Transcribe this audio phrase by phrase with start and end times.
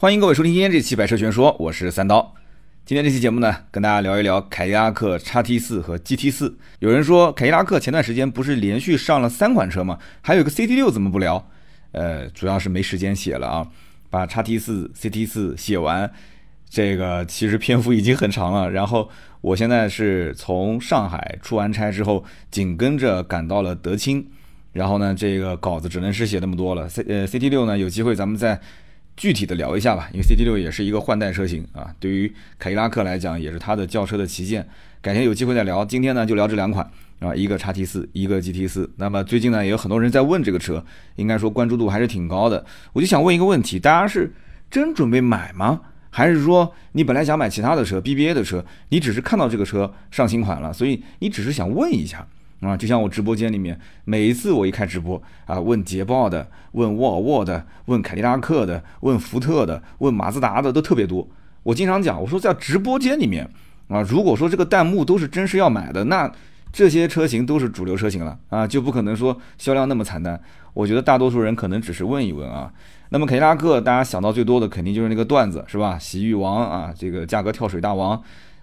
[0.00, 2.32] 欢迎各位收听今天这期《百车全说》，我是三刀。
[2.86, 6.54] 今天这期节目呢，跟大家聊一聊凯迪拉克 XT4 和 GT4。
[6.78, 9.98] 有人说凯迪拉克前段时间不是连续上了三款车吗？
[10.20, 11.50] 还有个 CT6 怎么不聊？
[11.90, 13.66] 呃，主要是没时间写了啊。
[14.08, 16.08] 把 XT4、CT4 写完，
[16.70, 18.70] 这个其实篇幅已经很长了。
[18.70, 19.10] 然后
[19.40, 24.24] 我现在是从上海出完差之后，紧跟着赶到了德清。
[24.74, 26.88] 然后呢，这个稿子只能是写那么多了。
[26.88, 28.60] C 呃 CT6 呢，有机会咱们再。
[29.18, 34.66] 具体的聊一下吧，因为 CT 六也是一个换代车型啊，对于凯迪拉克来讲也是它的轿车的旗舰。
[35.02, 36.88] 改天有机会再聊，今天呢就聊这两款
[37.18, 38.88] 啊，一个叉 T 四，一个 GT 四。
[38.96, 40.84] 那么最近呢也有很多人在问这个车，
[41.16, 42.64] 应该说关注度还是挺高的。
[42.92, 44.32] 我就想问一个问题，大家是
[44.70, 45.80] 真准备买吗？
[46.10, 52.26] 还是说你本来想买其他的车，BBA 的车，你只是看到这个车上新款了，所以你只是想问一下？
[52.60, 61.26] 啊，就像我直播间里面，每一次我一开直播啊，问捷豹的，问沃尔沃的，问凯迪拉克的，问福特的，问马自达的都特别多。
[61.62, 63.48] 我经常讲，我说在直播间里面
[63.88, 66.30] 啊，如果说这个弹幕都是真是要买的，那
[66.72, 70.40] 这些车型都是主流车型了啊，就不可能说销量那么惨淡。
[70.74, 72.72] 我觉得大多数人可能只是问一问啊。
[73.10, 75.98] 那么凯迪拉克，大家想到最多的肯定就是那个段子是吧？
[75.98, 78.20] 洗浴王啊，这个价格跳水大王。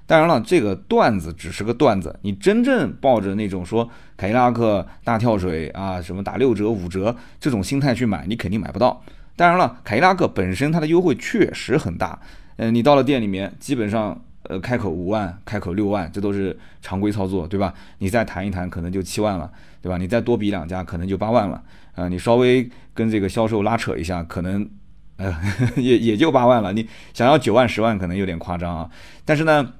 [0.07, 9.01] 当然了，这个段子只是个段子，你真正抱着那种说凯迪拉克大跳水啊，什么打六折五折这种心态去买，你肯定买不到。
[9.35, 12.19] 当然了，凯迪拉克本身它的优惠确实很大，
[12.57, 17.73] 嗯，你到了店里面，基本上呃开口五万，开口六万，这都是常规操作，对吧？
[17.97, 19.97] 你再谈一谈，可能就七万了，对吧？
[19.97, 21.59] 你再多比两家，可能就八万了，
[21.95, 24.69] 啊，你稍微跟这个销售拉扯一下，可能
[25.17, 25.35] 呃
[25.77, 26.71] 也也就八万了。
[26.73, 28.87] 你想要九万十万，可能有点夸张啊。
[29.25, 29.73] 但是呢。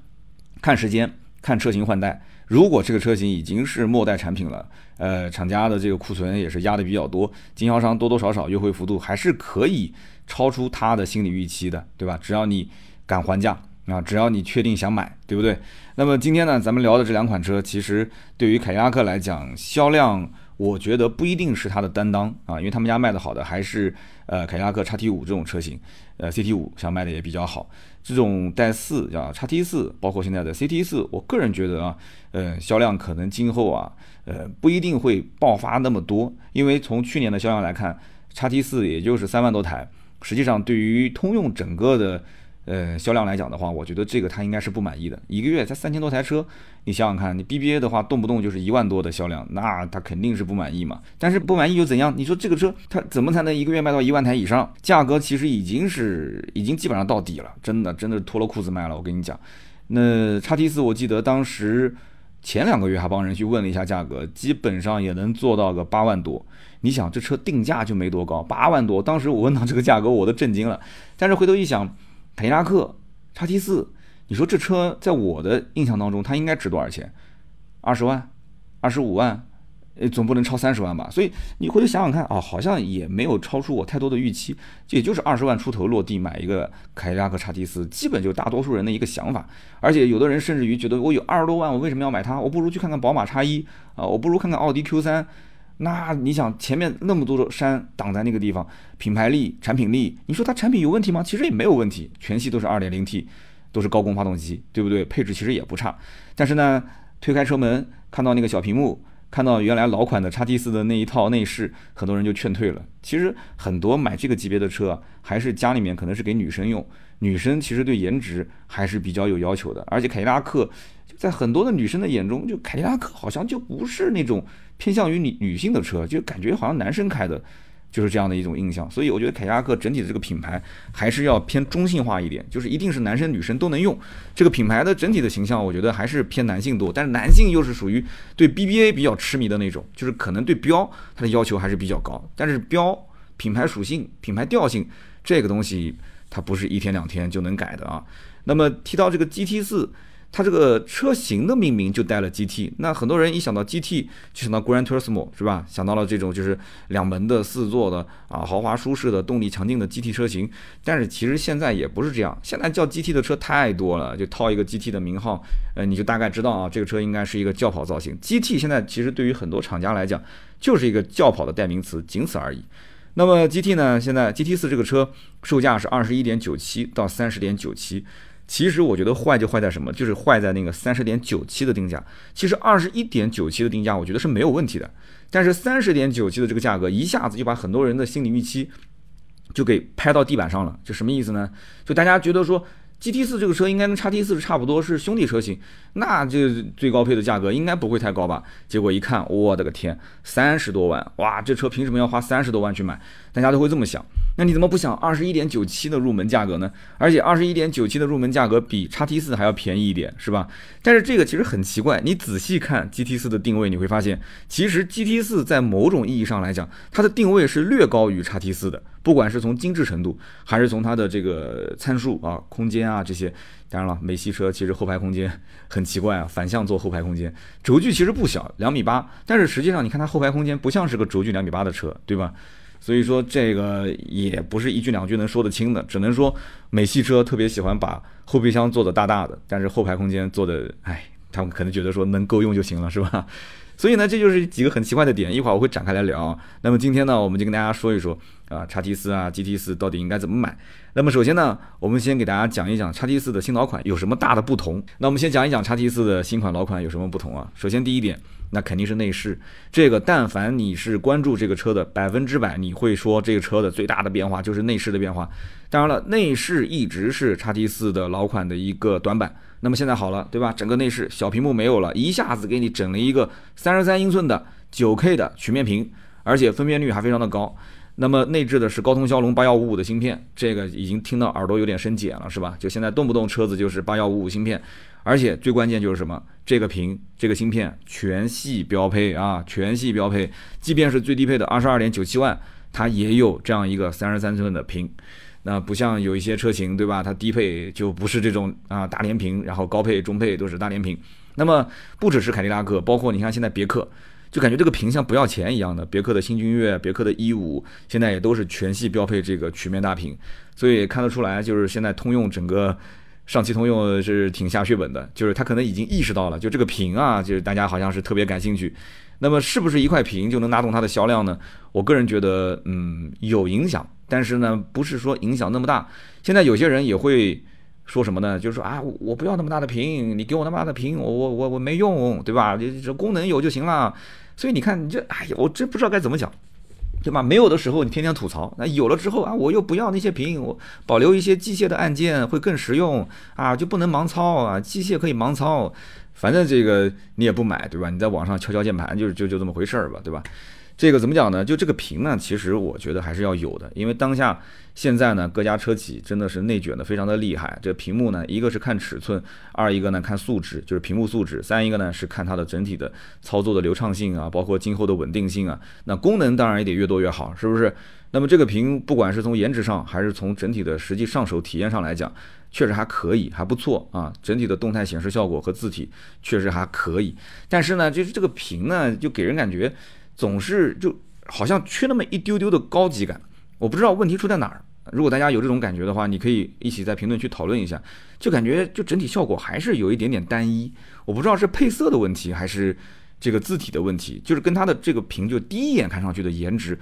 [0.66, 1.08] 看时间，
[1.40, 2.20] 看车型换代。
[2.48, 9.94] 如果这个车型已经是末代产品了，呃，厂家的这个库存也是压的比较多，经销商多多少少优惠幅度还是可以
[10.26, 12.18] 超出他的心理预期的，对吧？
[12.20, 12.68] 只要你
[13.06, 15.56] 敢还价啊，只要你确定想买，对不对？
[15.94, 23.94] 那么今天呢，咱们聊的这两款车，其实对于凯迪拉克来讲，销量我觉得不一定是它的担当啊，因为他们家卖的好的还是
[24.26, 25.78] 呃凯迪拉克叉 T 五这种车型，
[26.16, 27.70] 呃 CT 五想卖的也比较好。
[28.06, 31.96] 这种带四啊叉 T 四，包括现在的 CT 四，我个人觉得啊，
[32.30, 33.90] 呃，销量可能今后啊，
[34.26, 37.98] 呃，不一定会爆发那么多，因为从去年的销量来看，
[38.32, 39.90] 叉 T 四也就是三万多台，
[40.22, 42.22] 实际上对于通用整个的。
[42.66, 45.16] 呃，销量来讲的话，我觉得这个他应该是不满意的。
[45.28, 46.44] 一个月才三千多台车，
[46.82, 51.00] 你想想看，你 BBA 的话动不动就是一万多的销量，那他肯定是不满意嘛。
[51.16, 52.12] 但是不满意又怎样？
[52.16, 54.68] 你说这个车它怎么才能一个月卖到一万台以上？
[54.82, 58.96] 价格其实已经是已经基本上到底了，真的真的脱了裤子卖了。
[58.96, 59.38] 我跟你讲，
[59.86, 61.94] 那叉 T 四我记得当时
[62.42, 66.44] 前两个月还帮人去问了一下价格，基本上也能做到个八万多。
[66.80, 70.80] 你想这车定价就没多高，八万多，当时我问到这个价格我都震惊了。
[71.16, 71.96] 但是回头一想。
[72.36, 72.94] 凯迪拉克
[73.32, 73.90] 叉 T 四，
[74.28, 77.10] 你说这车在我的印象当中，它应该值多少钱？
[77.80, 78.28] 二十万、
[78.80, 79.46] 二十五万，
[79.94, 81.08] 呃，总不能超三十万吧？
[81.10, 84.54] 所以你回头想想看，哦，好像也没有超出我太多的预期，
[84.90, 89.48] 也就是二十万出头落地买一个凯迪拉克叉 T 四，基本就大多数人的一个想法。
[89.80, 92.38] 而且有的人甚至于觉得，我有二十多万，我为什么要买它？
[92.38, 95.26] 我不如去看看宝马叉一啊，我不如看看奥迪 Q 三。
[95.78, 98.66] 那你想前面那么多的山挡在那个地方，
[98.96, 101.22] 品牌力、产品力，你说它产品有问题吗？
[101.22, 103.26] 其实也没有问题，全系都是 2.0T，
[103.72, 105.04] 都是高功发动机，对不对？
[105.04, 105.94] 配置其实也不差。
[106.34, 106.82] 但是呢，
[107.20, 112.82] 推开车门看到那个小屏幕，看到原来老款的 XT4 的那一套内饰，很多人就劝退了。
[113.02, 116.86] 其实很多买这个级别的车，还是家里面可能是给女生用，
[117.18, 119.84] 女生其实对颜值还是比较有要求的。
[119.88, 120.70] 而且凯迪拉克
[121.06, 124.42] 就在很多的女生的眼中，就凯迪拉克好像就不是那种。
[124.78, 127.42] 偏向于女女性的车，就感觉好像男生开的，
[127.90, 128.90] 就是这样的一种印象。
[128.90, 133.98] 所以我觉得凯迪拉克整体的这个品牌还是要偏中性化一点，就是一定是男生女生都能用。
[134.34, 136.92] 这个品牌的整体的形象，我觉得还是偏男性多。
[136.92, 138.04] 但是男性又是属于
[138.36, 142.22] 对 BBA 比较痴迷的那种，就是可能对标它的要求还是比较高。
[142.34, 142.98] 但是标
[143.36, 144.86] 品牌属性、品牌调性
[145.24, 145.94] 这个东西，
[146.28, 148.04] 它不是一天两天就能改的啊。
[148.44, 149.90] 那么提到这个 GT 四。
[150.36, 155.64] 它这个车型的命名就带了 GT，那很多人一想到 GT 就想到 Gran Turismo 是吧？
[155.66, 160.46] 想到了这种就是两门的四座的啊，豪华舒适的、动力强劲的 GT 车型。
[160.84, 165.42] 但是其实现在也不是这样，现在叫 GT 的车太多了，就套一个 GT 的名号，
[165.74, 168.14] 呃，你就大概知道啊，这个车应该是一个轿跑造型。
[168.20, 170.22] GT 现在其实对于很多厂家来讲，
[170.60, 172.62] 就是一个轿跑的代名词，仅此而已。
[173.14, 173.98] 那么 GT 呢？
[173.98, 175.10] 现在 GT 四这个车
[175.44, 178.04] 售价是二十一点九七到三十点九七。
[178.46, 182.02] 其实我觉得坏就坏在什么，就是坏在那个三十点九七的定价。
[182.34, 184.90] 其实二十一点九七的定价，我觉得是没有问题的。
[185.30, 188.70] 但是三十点九七的这个价格，一下子就把很多人的心理预期
[189.54, 190.78] 就给拍到地板上了。
[190.84, 191.50] 这什么意思呢？
[191.84, 192.64] 就大家觉得说。
[192.98, 195.60] GT 四这个车应该跟叉 T 四差不多，是兄弟车型，
[195.92, 198.42] 那这最高配的价格应该不会太高吧？
[198.68, 202.98] 结果一看，我的个天，三十多万，哇，这车凭什么要花三十多万去买？
[203.34, 204.02] 大家都会这么想。
[204.36, 206.70] 那你怎么不想二十一点九七的入门价格呢？
[206.98, 210.46] 而且二十一点九七的入门价格比叉 T 四还要便宜一点，是吧？
[210.82, 223.32] 但是这个其实很奇怪，你仔细看 GT 四的定位，你会发现，其实 GT 四在某种意义上来讲，它的定位是略高于叉 T 四的，不管是从精致程度，还是从它的这个参数啊、空间啊这些。
[223.68, 225.28] 当然了，美系车其实后排空间
[225.66, 227.34] 很奇怪啊，反向坐后排空间，
[227.64, 232.32] 轴距其实不小，两米八，但是实际上你看它后排空间不像是个轴距两米八的车，对吧？
[232.80, 236.34] 所以说这个也不是一句两句能说得清的，只能说
[236.70, 243.26] 美系车特别喜欢把后备箱做的大大的，但是后排空间做的，哎，他们可能觉得说能够用就行了，是吧？
[243.78, 246.38] 所以呢，这就是几个很奇怪的点，一会儿我会展开来聊。
[246.62, 248.18] 那么今天呢，我们就跟大家说一说
[248.48, 250.56] 啊，叉 T 四啊，GT 四到底应该怎么买？
[250.94, 254.82] 那么首先呢，我们先给大家讲一讲叉 T 四的新老款有什么大的不同。
[254.96, 257.46] 那我们先讲一讲叉 T 四的新款老款有什么不同啊？
[257.54, 258.18] 首先第一点。
[258.50, 259.38] 那肯定是内饰，
[259.72, 265.28] 这个但凡你是关注这个车的，百分之百你会说这个车的最大的变化就是内饰的变化。
[265.68, 269.34] 当然了，内饰一直是叉 T 四的老款的一个短板。
[269.60, 270.52] 那么现在好了，对吧？
[270.52, 275.90] 整个内饰小屏幕没有了，一下子给你整了一个三十三英寸的九 K 的曲面屏，
[276.22, 277.56] 而且分辨率还非常的高。
[277.96, 282.54] 那么内置的是高通骁龙八幺五五的芯片，这个已经听到耳朵有点生茧了，是吧？
[282.58, 284.62] 就现在动不动车子就是八幺五五芯片。
[285.06, 286.20] 而且最关键就是什么？
[286.44, 290.28] 这个屏、这个芯片全系标配啊，全系标配。
[290.60, 292.36] 即便是最低配的二十二点九七万，
[292.72, 294.90] 它也有这样一个三十三寸的屏。
[295.44, 297.04] 那不像有一些车型，对吧？
[297.04, 300.98] 它低配就不是这种啊大连屏，然后高配、中配都是大连屏。
[301.36, 301.64] 那么
[302.00, 303.88] 不只是凯迪拉克，包括你看现在别克，
[304.32, 305.86] 就感觉这个屏像不要钱一样的。
[305.86, 310.18] 别克的新君越、别克的 E 五，现在也都是全系标配这个曲面大屏。
[310.56, 312.76] 所以看得出来，就是现在通用整个。
[313.26, 318.72] 上汽通用是挺下血本的，就是他可能已经意识到了，就这个屏啊，就是大家好像是特别感兴趣。
[319.18, 321.38] 那么是不是一块屏就能拉动它的销量呢？
[321.72, 325.88] 我个人觉得，嗯，有影响，但是呢，不是说影响那么大。
[326.22, 327.42] 现在有些人也会
[327.86, 328.38] 说什么呢？
[328.38, 332.56] 就是说啊，我不要那么大的屏，你给我那么大的屏，我我我我没用，对吧？
[332.56, 333.94] 这这功能有就行了。
[334.36, 336.30] 所以你看，你这，哎呀，我真不知道该怎么讲。
[337.06, 337.22] 对吧？
[337.22, 345.72] 没有的时候你天天吐槽，那有了之后啊，我又不要那些屏，我保留一些机械的按键会更实用啊，就不能盲操啊，机械可以盲操，
[346.14, 347.90] 反正这个你也不买，对吧？
[347.90, 350.20] 你在网上敲敲键盘，就就就这么回事儿吧，对吧？
[350.76, 351.42] 这个怎么讲呢？
[351.42, 354.38] 就这个屏呢，其实我觉得还是要有的，因为当下
[354.74, 357.58] 现在呢，各家车企真的是内卷的非常的厉害。
[357.62, 362.92] 这屏幕呢，一个是看尺寸，二一个呢看素质，就是屏幕素质；三一个呢是看它的整体的
[363.22, 365.58] 操作的流畅性啊，包括今后的稳定性啊。
[365.84, 367.74] 那功能当然也得越多越好，是不是？
[368.10, 372.12] 那么这个屏不管是从颜值上，还是从整体的实际上手体验上来讲，
[372.50, 374.12] 确实还可以，还不错啊。
[374.22, 375.90] 整体的动态显示效果和字体
[376.22, 377.16] 确实还可以，
[377.48, 379.72] 但是呢，就是这个屏呢，就给人感觉。
[380.16, 383.20] 总是就好像缺那么一丢丢的高级感，
[383.58, 384.64] 我不知道问题出在哪儿。
[384.92, 387.82] 如果大家有这种感觉的话，你可以一起在评论区讨论一下。
[388.18, 390.72] 就感觉就整体效果还是有一点点单一，
[391.04, 392.74] 我不知道是配色的问题还是
[393.18, 396.78] 这个字体的问题，就是跟它的这个屏就第一眼看上去的颜值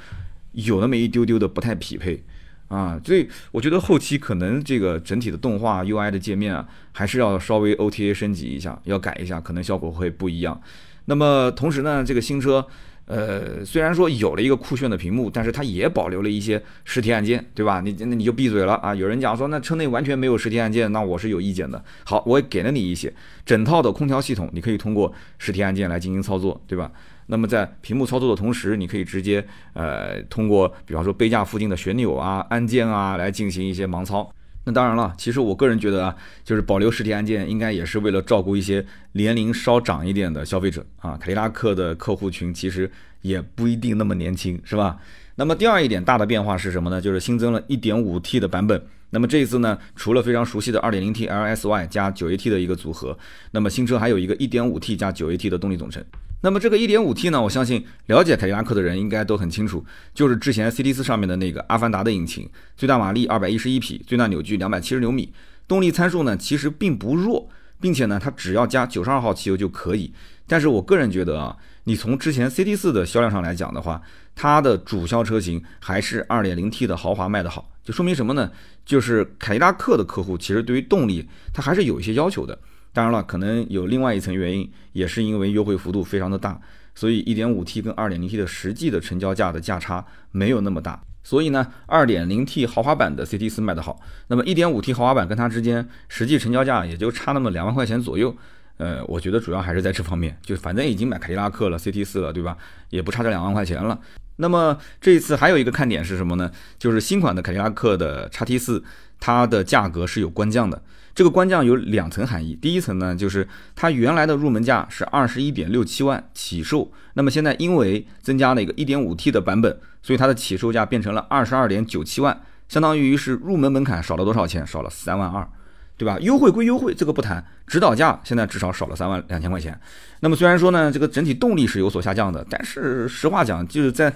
[0.52, 2.22] 有那么一丢丢的不太匹配
[2.68, 3.00] 啊。
[3.04, 10.60] 所以我觉得后期可能这个整体的动画 UI 的界面啊，还是要稍微 OTA 升级一下，要改一下，可能效果会不一样。
[11.06, 12.66] 那么同时呢，这个新车。
[13.06, 17.80] 呃，虽然说有了一个酷炫的屏幕，但是它也保留了一些实体按键，对吧？
[17.80, 18.94] 你那你就闭嘴了啊！
[18.94, 21.84] 有人讲说那车内完全没有实体按键，那我是有意见的。
[22.04, 23.12] 好，我也给了你一些，
[23.44, 26.90] 整套的空调系统你可以通过实体按键来进行操作，对吧？
[27.26, 29.44] 那么在屏幕操作的同时，你可以直接
[29.74, 34.30] 呃通过比方说杯架附近的旋钮啊、按键啊来进行一些盲操。
[34.64, 41.16] 那当然了，其实我个人觉得啊，就是保留实体按键，应该也是为了照顾一些年龄稍长一点的消费者啊。
[41.20, 42.90] 凯迪拉克的客户群其实
[43.20, 44.96] 也不一定那么年轻，是吧？
[45.36, 47.00] 那么第二一点大的变化是什么呢？
[47.00, 48.82] 就是新增了 1.5T 的版本。
[49.10, 53.16] 那么这一次呢，除了非常熟悉的 2.0T LSY 加 9AT 的一个组合，
[53.52, 56.02] 那么新车还有一个 1.5T 加 9AT 的动力总成。
[56.44, 59.82] 那么这个 1.5T 呢，我相信了解凯迪拉克的人应该都很清楚，
[60.12, 62.46] 就是之前 CT4 上面的那个阿凡达的引擎，
[62.76, 65.32] 最大马力211匹，最大扭矩270牛米，
[65.66, 67.48] 动力参数呢其实并不弱，
[67.80, 70.12] 并且呢它只要加92号汽油就可以。
[70.46, 74.02] 但是我个人觉得啊，你从之前 CT4 的销量上来讲的话，
[74.34, 78.50] 它的主销车型还是 2.0T 的豪华卖得好，就说明什么呢？
[78.84, 82.58] 就是凯迪拉克的客户其实对于动力它还是有一些要求的。
[82.94, 86.58] 当然了，可能有另外一层原因，也是因为优惠幅度非常的大，
[86.94, 91.02] 所以 1.5T 跟 2.0T 的实际的成交价的价差没有那么大。
[91.24, 93.98] 所以呢，2.0T 豪华版的 CT4 卖得好，
[94.28, 98.34] 那么 1.5T 豪华版跟它之间实际成交价也就差那么两万块钱左右。
[98.76, 102.56] 呃，我觉得主要还是在这方面，就反正已经买凯迪拉克了 CT4 了，对吧？
[102.90, 103.98] 也不差这两万块钱了。
[104.36, 106.50] 那么这一次还有一个看点是什么呢？
[106.78, 108.82] 就是新款的凯迪拉克的 XT4，
[109.20, 110.82] 它的价格是有官降的。
[111.14, 124.66] 这个官降有两层含义，第一层呢，就是它原来的入门价是二十一点六七万起售，那么现在因为增加了一个一点五 T 的版本，所以它的起售价变成了二十二点九七万，相当于是入门门槛少了多少钱？
[124.66, 125.48] 少了三万二，
[125.96, 126.18] 对吧？
[126.20, 129.78] 优惠归优惠，这个不谈，指导价现在至少少了三万两千块钱。
[130.20, 134.12] 那么虽然说呢，这个整体动力是有所下降的，但是实话讲，就是在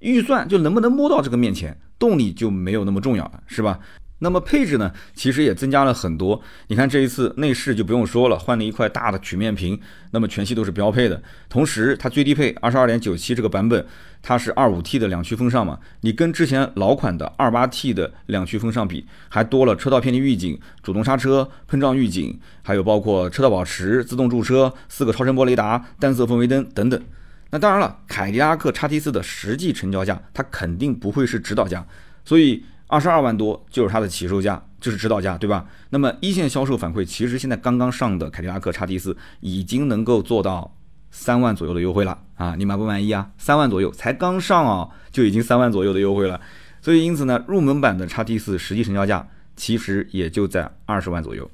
[0.00, 3.78] 预算就能不能摸到这个面前，动力就没有那么重要了，是吧？
[4.22, 6.40] 那么配置呢，其实也增加了很多。
[6.68, 11.20] 你看这一次内饰就不用说了，换了一块大的曲面屏，那么全系都是标配的。
[11.48, 13.84] 同时，它最低配二十二点九七这个版本，
[14.20, 27.02] 它是二五 T 的两驱风尚嘛，你跟之前老款的二八 T 的两驱风尚比，还多了车道偏离预警、主动刹车、碰撞预警，还有包括车道保持、自动驻车、四个超声波雷达、单色氛围灯等等。
[27.50, 31.86] 那当然了，凯迪拉克 XT4 的实际成交价，它肯定不会是指导价，
[32.22, 32.62] 所以。
[32.90, 35.64] 二十二万多就是它的起售价，就是指导价，对吧？
[35.90, 40.76] 那么一线销售反馈，其实现在刚刚上的凯迪拉克叉 T 四已经能够做到
[41.12, 42.56] 三万左右的优惠了啊！
[42.58, 43.30] 你满不满意啊？
[43.38, 46.40] 三万左右才刚上啊，就已经三万左右的优惠了。
[46.82, 51.48] 所以因此呢，入门版的叉 T 四实际成交价其实也就在二十万左右，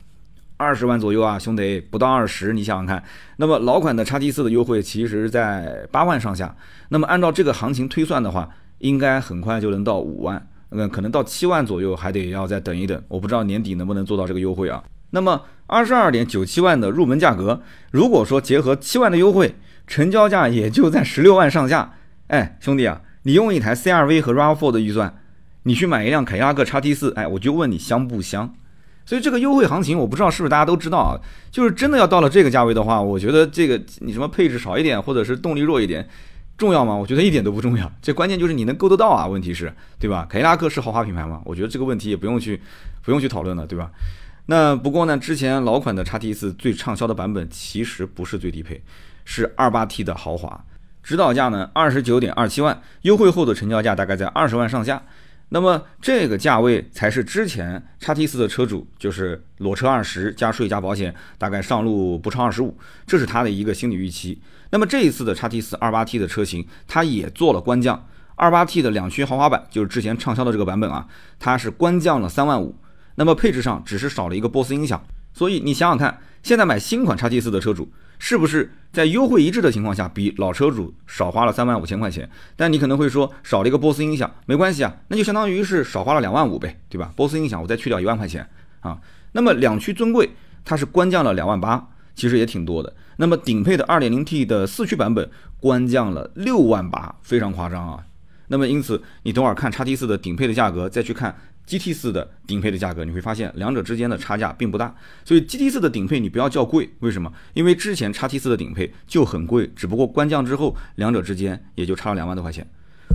[0.56, 3.04] 二十万左右啊，兄弟，不到二十，你想想看。
[3.36, 6.56] 那么老款的叉 T 四的优惠其实在八万上下，
[6.88, 10.48] 那么按照这个行情推算的话，应该很快就能到五万。
[10.70, 14.82] 那可能到七万左右还得要再等一等，我不知道年底能不能做到这个优惠啊。
[15.10, 19.54] 那么二十二点九七万的入门价格，如果说结合七万的优惠，
[19.86, 21.94] 成交价也就在十六万上下。
[22.26, 25.20] 哎，兄弟啊，你用一台 CRV 和 RAV4 的预算，
[25.62, 28.52] 你去买一辆凯迪拉克 XT4，哎，我就问你香不香？
[29.04, 31.14] 所以这个优惠行情，我不知道是不是大家都知道啊。
[31.52, 36.08] 就是真的要到了这个价位的话，我觉得这个你什么配置少一点，或者是动力弱一点。
[36.56, 36.94] 重要吗？
[36.94, 37.90] 我觉得一点都不重要。
[38.00, 39.26] 这关键就是你能够得到啊？
[39.26, 40.26] 问题是，对吧？
[40.28, 41.40] 凯迪拉克是豪华品牌吗？
[41.44, 42.60] 我觉得这个问题也不用去，
[43.02, 43.90] 不用去讨论了，对吧？
[44.46, 48.82] 那不过呢，之前老款的叉 T 四最畅销的版本其实不是最低配，
[49.24, 50.64] 是二八 T 的豪华，
[51.02, 55.02] 指导价呢二十九点二七万，优惠后的成交价大概在二十万上下。
[55.50, 62.76] 那么这个价位才是之前叉 T 四的车主，就是裸车二十加税加保险，大概上路不超二十五，
[63.06, 64.40] 这是他的一个心理预期。
[64.70, 71.06] 那么这一次的叉 T 四二八 T 的车型，它也做了官降，二八 T 的两驱豪华版就是之前畅销的这个版本啊，
[71.38, 72.74] 它是官降了三万五。
[73.14, 75.00] 那么配置上只是少了一个波斯音响，
[75.32, 77.88] 所以你想想看，现在买新款叉 T 四的车主。
[78.18, 82.28] 是不是在优惠一致的情况下，比老车主少花了三万五千块钱？
[82.56, 87.12] 但你可能会说少了一个波斯音响，没关系啊，那就相当于是少花了两万五呗，对吧？
[87.14, 88.48] 波斯音响我再去掉一万块钱
[88.80, 88.98] 啊。
[89.32, 90.30] 那么两驱尊贵
[90.64, 92.94] 它是官降了两万八，其实也挺多的。
[93.16, 95.30] 那么顶配的二点零 T 的四驱版本
[95.60, 98.04] 官降了六万八，非常夸张啊。
[98.48, 101.36] 那么因此你等会儿看叉 T 四的顶配的价格，再去看。
[101.66, 104.94] GT 四的顶配的价格，你会发现两者之间的差价并不大，
[105.24, 107.32] 所以 GT 四的顶配你不要叫贵，为什么？
[107.54, 112.66] 因为之前叉 T 四的顶配就很贵，只不过官降之后，两者之间也就差了两万多块钱。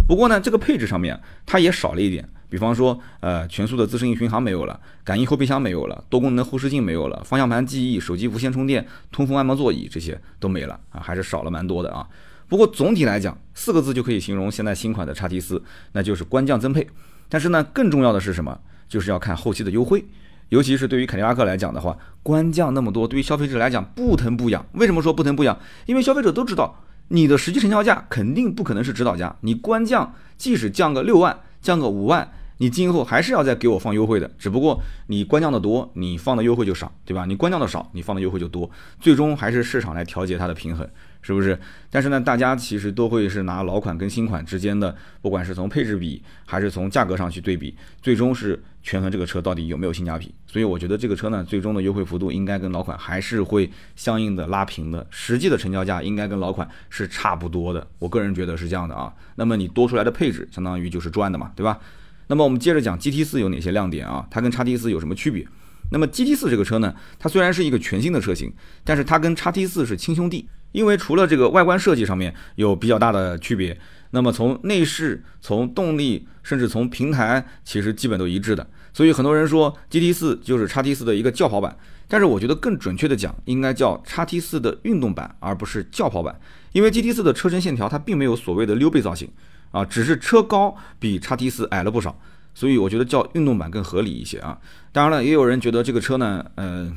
[0.05, 12.05] 不过呢，这个配置上面它也少了一点，比方说，呃，全速的自适应巡航没有了，感应后备箱没有了，多功能后视镜没有了，方向盘记忆、手机无线充电、通风按摩座椅这些都没了啊，还是少了蛮多的啊。
[12.49, 16.85] 不过总体来讲，四个字就可以形容现在新款的叉 T 四，那就是官降增配。
[17.31, 18.59] 但是呢，更重要的是什么？
[18.89, 20.03] 就是要看后期的优惠，
[20.49, 24.65] 尤其是对于凯迪拉克来讲的话，官降那么多，对于消费者来讲不疼不痒。
[24.73, 25.57] 为什么说不疼不痒？
[25.85, 34.29] 因为消费者都知道，你的实际成交价肯定不可能是指导价，你官降，即使降个六万，降个五万，你今后还是要再给我放优惠的。
[34.37, 37.23] 只不过你官降的多，你放的优惠就少，对吧？
[37.25, 38.69] 你官降的少，你放的优惠就多，
[38.99, 40.85] 最终还是市场来调节它的平衡。
[41.21, 41.57] 是不是？
[41.89, 50.33] 但是呢，大家其实都会是拿老款跟新款之间的，不管是从配置比，还是从价格上去对比，最终是权衡这个车到底有没有性价比。
[50.47, 57.85] 所以我觉得这个车呢，最终的优惠幅度应该跟老款还是会相应的拉平的，实际的成交价应该跟老款是差不多的。
[57.99, 59.13] 我个人觉得是这样的啊。
[59.35, 61.79] 那么你多出来的配置，相当于就是赚的嘛，对吧？
[62.27, 64.25] 那么我们接着讲 GT 四有哪些亮点啊？
[64.31, 65.45] 它跟叉 T 四有什么区别？
[65.91, 68.51] 那么 GT 四这个车呢，它虽然是一个全新的车型，
[68.85, 70.47] 但是它跟叉 T 四是亲兄弟。
[70.71, 73.77] 因为除了这个外观设计上面有比较大的区别，
[74.11, 78.65] 那么从内饰、从动力，甚至从平台，其实基本都一致的。
[78.93, 86.37] 所以很多人说 GT 四就是 x T 四的一个轿跑版，但是我觉得更准确的讲，应该叫 x T 四的运动版，而不是轿跑版。
[86.73, 89.29] 因为 GT 四的车身线条它并没有所谓的溜背造型，
[89.71, 92.17] 啊，只是车高比叉 T 四矮了不少，
[92.53, 94.57] 所以我觉得叫运动版更合理一些啊。
[94.91, 96.91] 当然了，也有人觉得这个车呢，呃。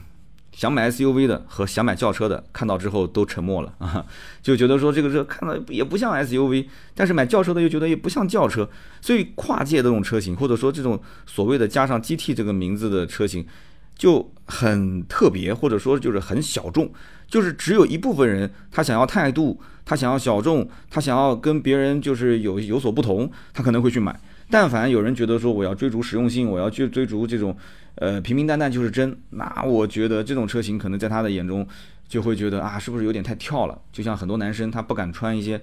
[0.57, 4.07] 想买 SUV 的和想买轿车的看到之后都沉默了啊，
[4.41, 8.69] 就觉得说这个车看到也不像 SUV，但是买轿车的又觉得也不像轿车，
[9.01, 13.45] 所以跨界这种车型或者说这种所谓的加上 GT 这个名字的车型
[13.97, 16.93] 就很特别，或者说就是很小众，
[17.27, 24.19] 就是只有一部分人他想要态度，他想要小众，他想要跟别人就是有有所不同，他可能会去买。
[24.49, 27.57] 但凡有人觉得说我要追逐实用性，我要去追逐这种。
[27.97, 29.17] 呃，平平淡淡就是真。
[29.31, 31.67] 那我觉得这种车型可能在他的眼中
[32.09, 33.81] 就会觉得啊，是不是有点太跳了？
[33.93, 35.61] 就像很多男生他不敢穿一些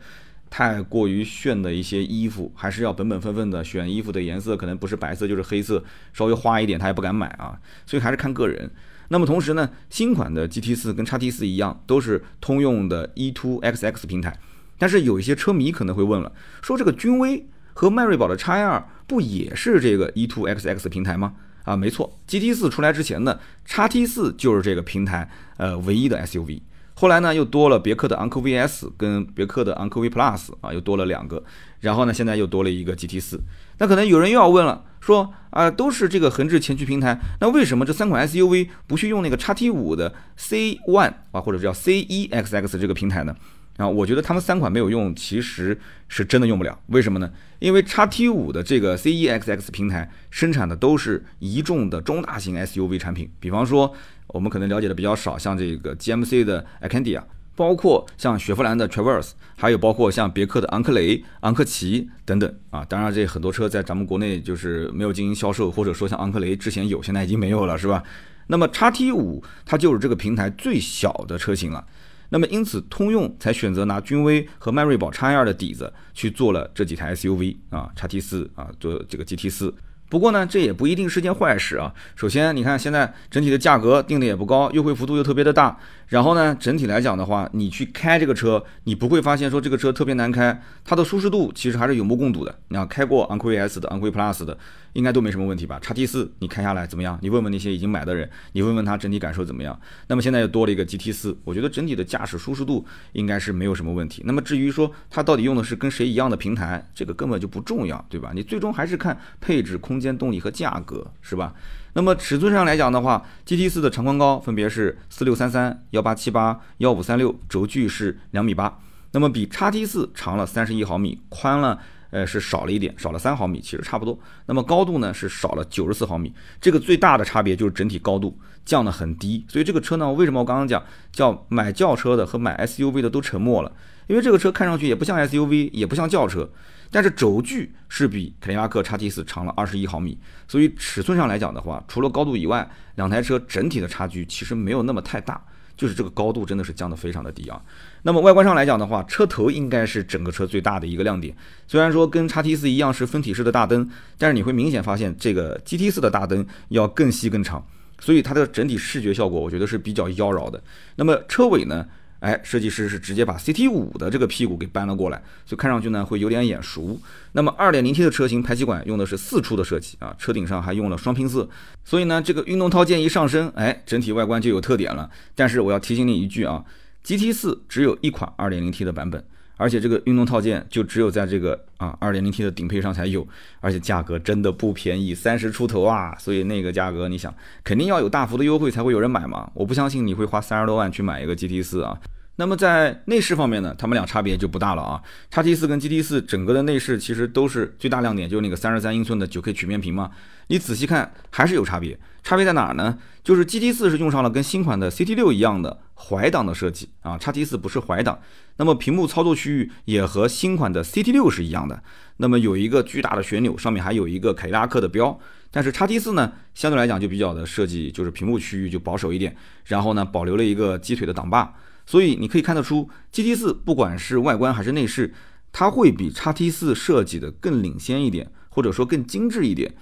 [0.50, 5.83] 太过于炫的一些衣服，还是要本本分分的选衣服的颜色，可能不是白色就是黑色，
[6.13, 7.59] 稍微花一点他也不敢买啊。
[7.85, 8.69] 所以还是看个人。
[9.09, 14.38] 那么同时呢，新款的 GT 四跟 x T 四一样，都是通用的 E2XX 平台。
[14.77, 21.33] 但是有一些车迷可能会问了，说这个君威和迈锐宝的 x 二不也是这个 E2XX 平台吗？
[21.71, 26.61] 啊，没错，GT 四出来之前呢，叉 T 四就是这个平台呃唯一的 SUV。
[26.95, 31.41] 后来呢，又多了别克的昂科 VS 跟别克的昂科 V Plus 啊，又多了两个。
[31.79, 33.39] 然后呢，现在又多了一个 GT 四。
[33.77, 43.33] 那可能有人又要问了，说啊，都是这个横置前驱平台，那为什么这三款 SUV 不去用那个叉 T 五的 C One 啊，或者叫 C 一 XX 这个平台呢？
[43.81, 46.79] 啊，我觉得他们三款没有用，其实是真的用不了。
[46.88, 47.31] 为什么呢？
[47.59, 53.93] 因为叉 T 五的这个 C E X X 平台生产的都是一众的中大型 S U V 产品，比方说
[54.27, 57.23] 我们可能了解的比较少，像这个 G M C 的 Acandia，
[57.55, 62.85] 包括像雪佛兰的 Traverse，还有包括像别克的昂克雷、昂克旗等等啊。
[62.85, 68.03] 当然，这很多车在咱们国内就是没有进行销售，或者说像昂克雷之前有，现在已经没有了，是吧？
[68.47, 71.85] 那么叉 T 五它就是这个平台最小的车型了。
[72.33, 79.73] 那么因此，通用才选择拿君威和迈锐宝叉二的底子去做了这几台 SUV 啊叉 T 四啊，做这个 GT 四。
[80.11, 81.93] 不过呢，这也不一定是件坏事啊。
[82.17, 85.77] 首先，你看现在整体的价格定的也不高，优惠幅度又特别的大。
[86.07, 92.53] 然后呢，整体来讲的话，你去开这个车，你不会发现说这个车特别难开，它的舒适度其实还是有目共睹的。
[92.67, 94.57] 你要开过昂科威 S 的、昂科威 Plus 的，
[94.91, 95.79] 应该都没什么问题吧？
[95.81, 97.17] 叉 T 四你开下来怎么样？
[97.21, 99.79] 你问问那些已经买的人，你问问他整体感受怎么样？
[100.07, 104.21] 那么现在又多了一个 GT 四，我觉得整体的驾驶舒适度应该是没有什么问题。
[104.25, 108.33] 那么至于说它到底用的是跟谁一样的平台，这个根本就不重要，对吧？
[108.35, 111.53] 你最终还是看配置、空间、动力和价格，是吧？
[111.94, 118.79] 那么尺寸上来讲的话，GT 四的长宽高分别是四六三三、幺八七八、幺五三六，轴距是两米八，
[119.11, 121.77] 那么比叉 T 四长了三十一毫米，宽了
[122.09, 124.18] 呃是少了一点，少了三毫米，其实差不多。
[124.46, 129.46] 那么高度呢是少了九十四毫米，这个最大的差别就是整体高度降得很低。
[129.50, 133.72] 所以这个车呢，为什么我刚刚讲叫买轿车的和买 SUV 的都沉默了？
[134.07, 136.50] 因为这个车看上去也不像 SUV，也不像轿车。
[136.91, 145.41] 但是轴距是比凯迪拉克 x T 四长了二十一毫米，所以尺寸上来讲的话，除了高度以外，两台车整体的差距其实没有那么太大，
[145.77, 147.61] 就是这个高度真的是降得非常的低啊。
[148.03, 151.33] 那么外观上来讲的话，车头应该是整个车最大的一个亮点。
[151.65, 157.65] 虽然说跟 x T 四一样是分体式的大灯，但是你会明显发现这个 G T 四的大灯要更细更长，
[157.99, 160.61] 所以它的整体视觉效果我觉得是比较妖娆的。
[160.97, 161.87] 那么车尾呢？
[162.22, 167.00] 哎，设计师是直接把 CT 五的这个屁股给搬了过来，所以看上去呢会有点眼熟。
[167.34, 171.50] 那么 2.0T 的车型排气管用的是四出的设计啊，车顶上还用了双拼色，
[171.84, 175.10] 所以呢这个运动套件一上身，哎，整体外观就有特点了。
[175.36, 176.64] 但是我要提醒你一句啊
[177.03, 179.25] ，GT 四只有一款 2.0T 的版本。
[179.61, 183.27] 而且这个运动套件就只有在这个啊二点零 T 的顶配上才有，
[183.59, 186.15] 而且价格真的不便宜，三十出头啊！
[186.17, 187.31] 所以那个价格，你想
[187.63, 189.51] 肯定要有大幅的优惠才会有人买嘛。
[189.53, 191.95] 我不相信你会花三十多万去买一个 GT 四啊。
[192.37, 195.01] 那么在内饰方面呢，它们俩差别就不大了啊。
[195.29, 200.09] 叉 T 四跟 GT 四整个的内饰其实都是最大亮点，就是那个三十三英寸的九 K 曲面屏嘛。
[200.48, 202.98] 你仔细看还是有差别，差别在哪儿呢？
[203.24, 208.20] 就是 GT 四是用上了跟新款的 CT 六一样的怀档的设计啊，叉 T 四不是怀档。
[208.57, 211.83] 那么屏幕操作区域也和新款的 CT 六是一样的，
[212.17, 215.20] 那么有一个巨大的旋钮，上面还有一个凯迪拉克的标。
[215.51, 221.53] 但是叉 T 四呢，相对来讲就比较的设计，就是屏幕区域就保守一点，然后呢保留了一个鸡腿的挡把。
[221.85, 225.13] 所以你可以看得出，GT 四不管是外观还是内饰，
[225.51, 229.74] 它会比叉 T 四设计的更领先一点，或者说更精致一点。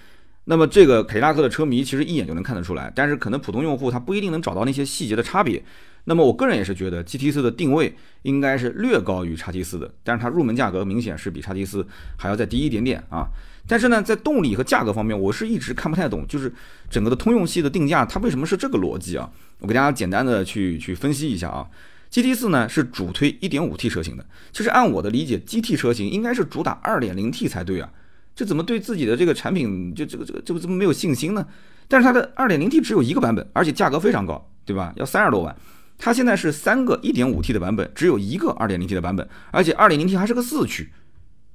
[0.45, 5.63] 那么这个凯迪拉克的车迷其实一眼就能看得出来，但是可能普通用户他不一定能找到那些细节的差别。
[6.05, 11.85] 那么我个人也是觉得 GT 四的定位应该是略高于叉 T 四的，但是它入门价格明显是比叉 T 四
[12.17, 13.27] 还要再低一点点啊。
[13.69, 16.51] 但是呢，在动力和价格方面，我是一直看不太懂，就是
[16.89, 19.29] 整个的通用系的定价它为什么是这个逻辑啊？
[19.59, 21.67] 我给大家简单的去去分析一下啊。
[22.09, 27.87] GT 四呢是主推 1.5T 车型的，其实按我的理解，GT 车型应该是主打 2.0T 才对啊，
[28.35, 31.45] 这怎么对自己的这个产品就这个这个这个怎么没有信心呢？
[31.87, 34.91] 但是它的 2.0T 只有一个版本，而且价格非常高，对吧？
[34.95, 35.55] 要三十多万。
[35.99, 40.89] 它现在是三个 1.5T 的版本，只有一个 2.0T 的版本，而且 2.0T 还是个四驱。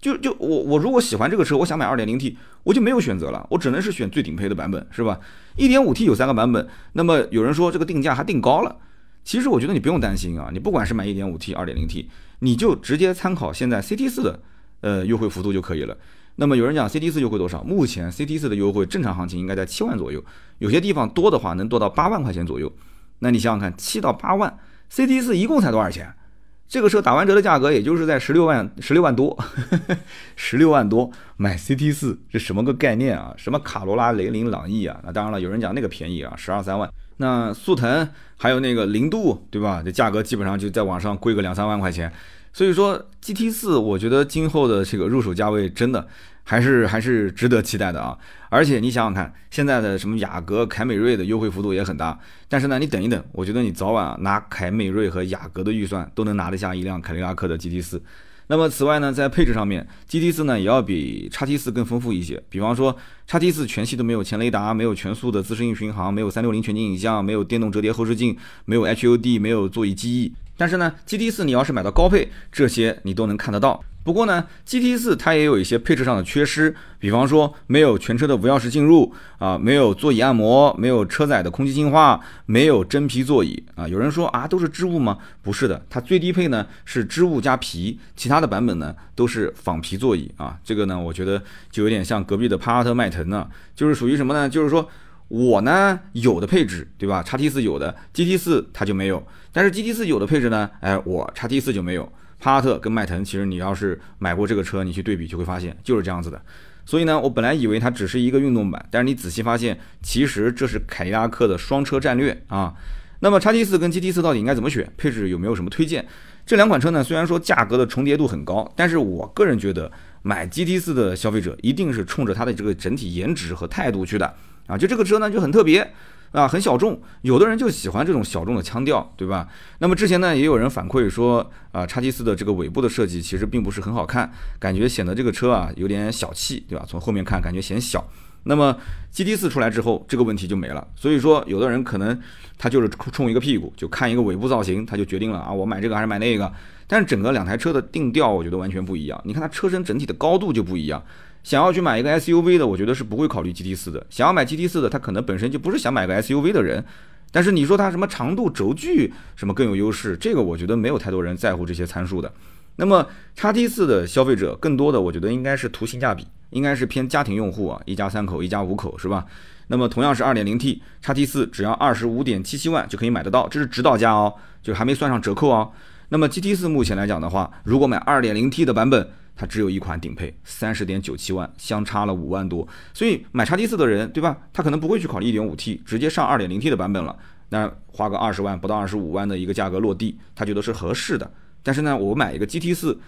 [0.04, 5.18] 就就我我如果喜欢这个车，我想买 2.0T，我就没有选择了，我只能是选最顶配的版本，是吧
[5.56, 8.76] ？1.5T 有三个版本，那么有人说这个定价还定高了，
[9.24, 12.04] 其实我觉得你不用担心啊，你不管是买 1.5T、2.0T，
[12.40, 14.40] 你就直接参考现在 CT4 的
[14.82, 15.96] 呃优惠幅度就可以了。
[16.36, 17.64] 那么有人讲 CT4 优惠多少？
[17.64, 20.22] 目前 CT4 的优惠正常行情应该在七万左右，
[20.58, 22.70] 有些地方多的话能多到八万块钱左右。
[23.20, 24.54] 那你想想看，七到八万
[24.92, 26.14] ，CT4 一共才多少钱？
[26.68, 29.38] 这个车打完折的价格也就是在十六万 十六万多，
[30.34, 33.32] 十六万多买 CT 四是什么个概念啊？
[33.36, 35.00] 什么卡罗拉、雷凌、朗逸啊？
[35.04, 36.90] 那当然了，有人讲那个便宜啊，十二三万。
[37.18, 39.82] 那速腾还有那个零度，对吧？
[39.84, 42.12] 这价格基本上就在网上贵个两三万块钱。
[42.52, 46.06] 所以说 GT 四，我觉得今后的这个入手价位真的。
[46.44, 48.16] 还是还是值得期待的啊！
[48.50, 52.18] 而且你想想看，现在的什么雅阁、凯美瑞的优惠幅度也很大。
[52.48, 58.00] 但是呢，你等一等，我觉得你早晚拿凯美瑞和雅阁的预算都能拿得下一辆凯迪拉克的 GT 四。
[58.46, 62.42] 那么此外呢，在配置上面，GT 四呢也要比叉 T 四更丰富一些。
[62.50, 62.94] 比方说，
[63.26, 70.34] 叉 T 四全系都没有前雷达，没有全速的自适应巡航，没有三六零全景影像，没有电动折叠后视镜，没有 HUD，没有座椅记忆。
[70.58, 73.82] 但是呢，GT 四你要是买到高配，这些你都能看得到。
[74.04, 83.88] 不过呢，GT 四它也有一些配置上的缺失，比方说没有全车的无钥匙进入啊，没有座椅按摩，没有车载的空气净化，没有真皮座椅啊。
[83.88, 85.16] 有人说啊，都是织物吗？
[85.40, 90.58] 不是的，它最低配呢是织物加皮，其他的版本呢都是仿皮座椅啊。
[90.62, 94.46] 这个呢，我觉得就有点像隔壁的帕萨特迈腾呢，就是属于什么呢？
[94.46, 94.86] 就是说
[95.28, 97.22] 我呢有的配置，对吧？
[97.22, 102.12] 叉 T 四有的，GT 四它就没有，但是 GT 四有的配置呢，哎，我叉 T 四就没有。
[102.40, 106.40] 帕萨特跟迈腾，其实你要是买过这个车，你去对比就会发现就是这样子的。
[106.86, 112.74] 所以呢，我本来以为它只是一个运动版，但是你仔细发现，其实这是凯迪拉克的双车战略啊。
[113.20, 114.92] 那么叉 T 四跟 GT 四到底应该怎么选？
[114.98, 116.06] 配置有没有什么推荐？
[116.44, 124.34] 这两款车呢，虽然说价格的重叠度很高，但是我个人觉得买 GT 四的消费者一定是冲着它的这个整体颜值和态度去的
[124.66, 124.76] 啊。
[124.76, 125.90] 就这个车呢就很特别。
[126.34, 129.48] 啊，很小众，有的人就喜欢这种小众的腔调，对吧？
[129.78, 136.84] 那么之前呢，也有人反馈说，啊，叉 T 四的这个尾部的设计其实并不是很好看，感觉显得这个车啊有点小气，对吧？
[136.88, 138.04] 从后面看，感觉显小。
[138.46, 138.76] 那么
[139.12, 140.84] G T 四出来之后，这个问题就没了。
[140.96, 142.20] 所以说，有的人可能
[142.58, 146.52] 他就是冲一个屁股，就看一个尾部造型，他就决定了啊，我买这个还是买那个。
[146.88, 149.18] 但是整个两台车的定调，我觉得完全不一样。
[149.24, 151.00] 你看它车身整体的高度就不一样。
[151.44, 154.04] 想要去买一个 SUV 的，我觉得是不会考虑 GT 四的。
[154.10, 156.84] 想要买 GT 四的，他可能本身就不是想买个 SUV 的人。
[157.30, 162.32] 但是你说它什么长度、轴距什么更有优势，这个我觉得没有太多人在乎这些参数的。
[162.76, 169.26] 那么叉 T 四的消费者更多的，我觉得应该是图性价比，应该是偏家庭用户啊，一家三口、一家五口是吧？
[169.66, 175.72] 那么同样是 2.0T 叉 T 四，只要二十五点七七万就可以买得到，这是指导价哦，就还没算上折扣哦。
[176.10, 184.36] 那么 GT 四目前来讲的话，如果买 2.0T 的版本，它只有一款顶配，三十点九七万，相差了五万多，所以买叉 T 四的人，对吧？
[184.52, 187.16] 他可能不会去考虑一点五 T，直接上二点零 T 的版本了。
[187.48, 191.30] 那花个二十万不到二十五万的一个价格落地，他觉得是合适的。
[191.62, 192.98] 但是呢，我买一个 GT 四。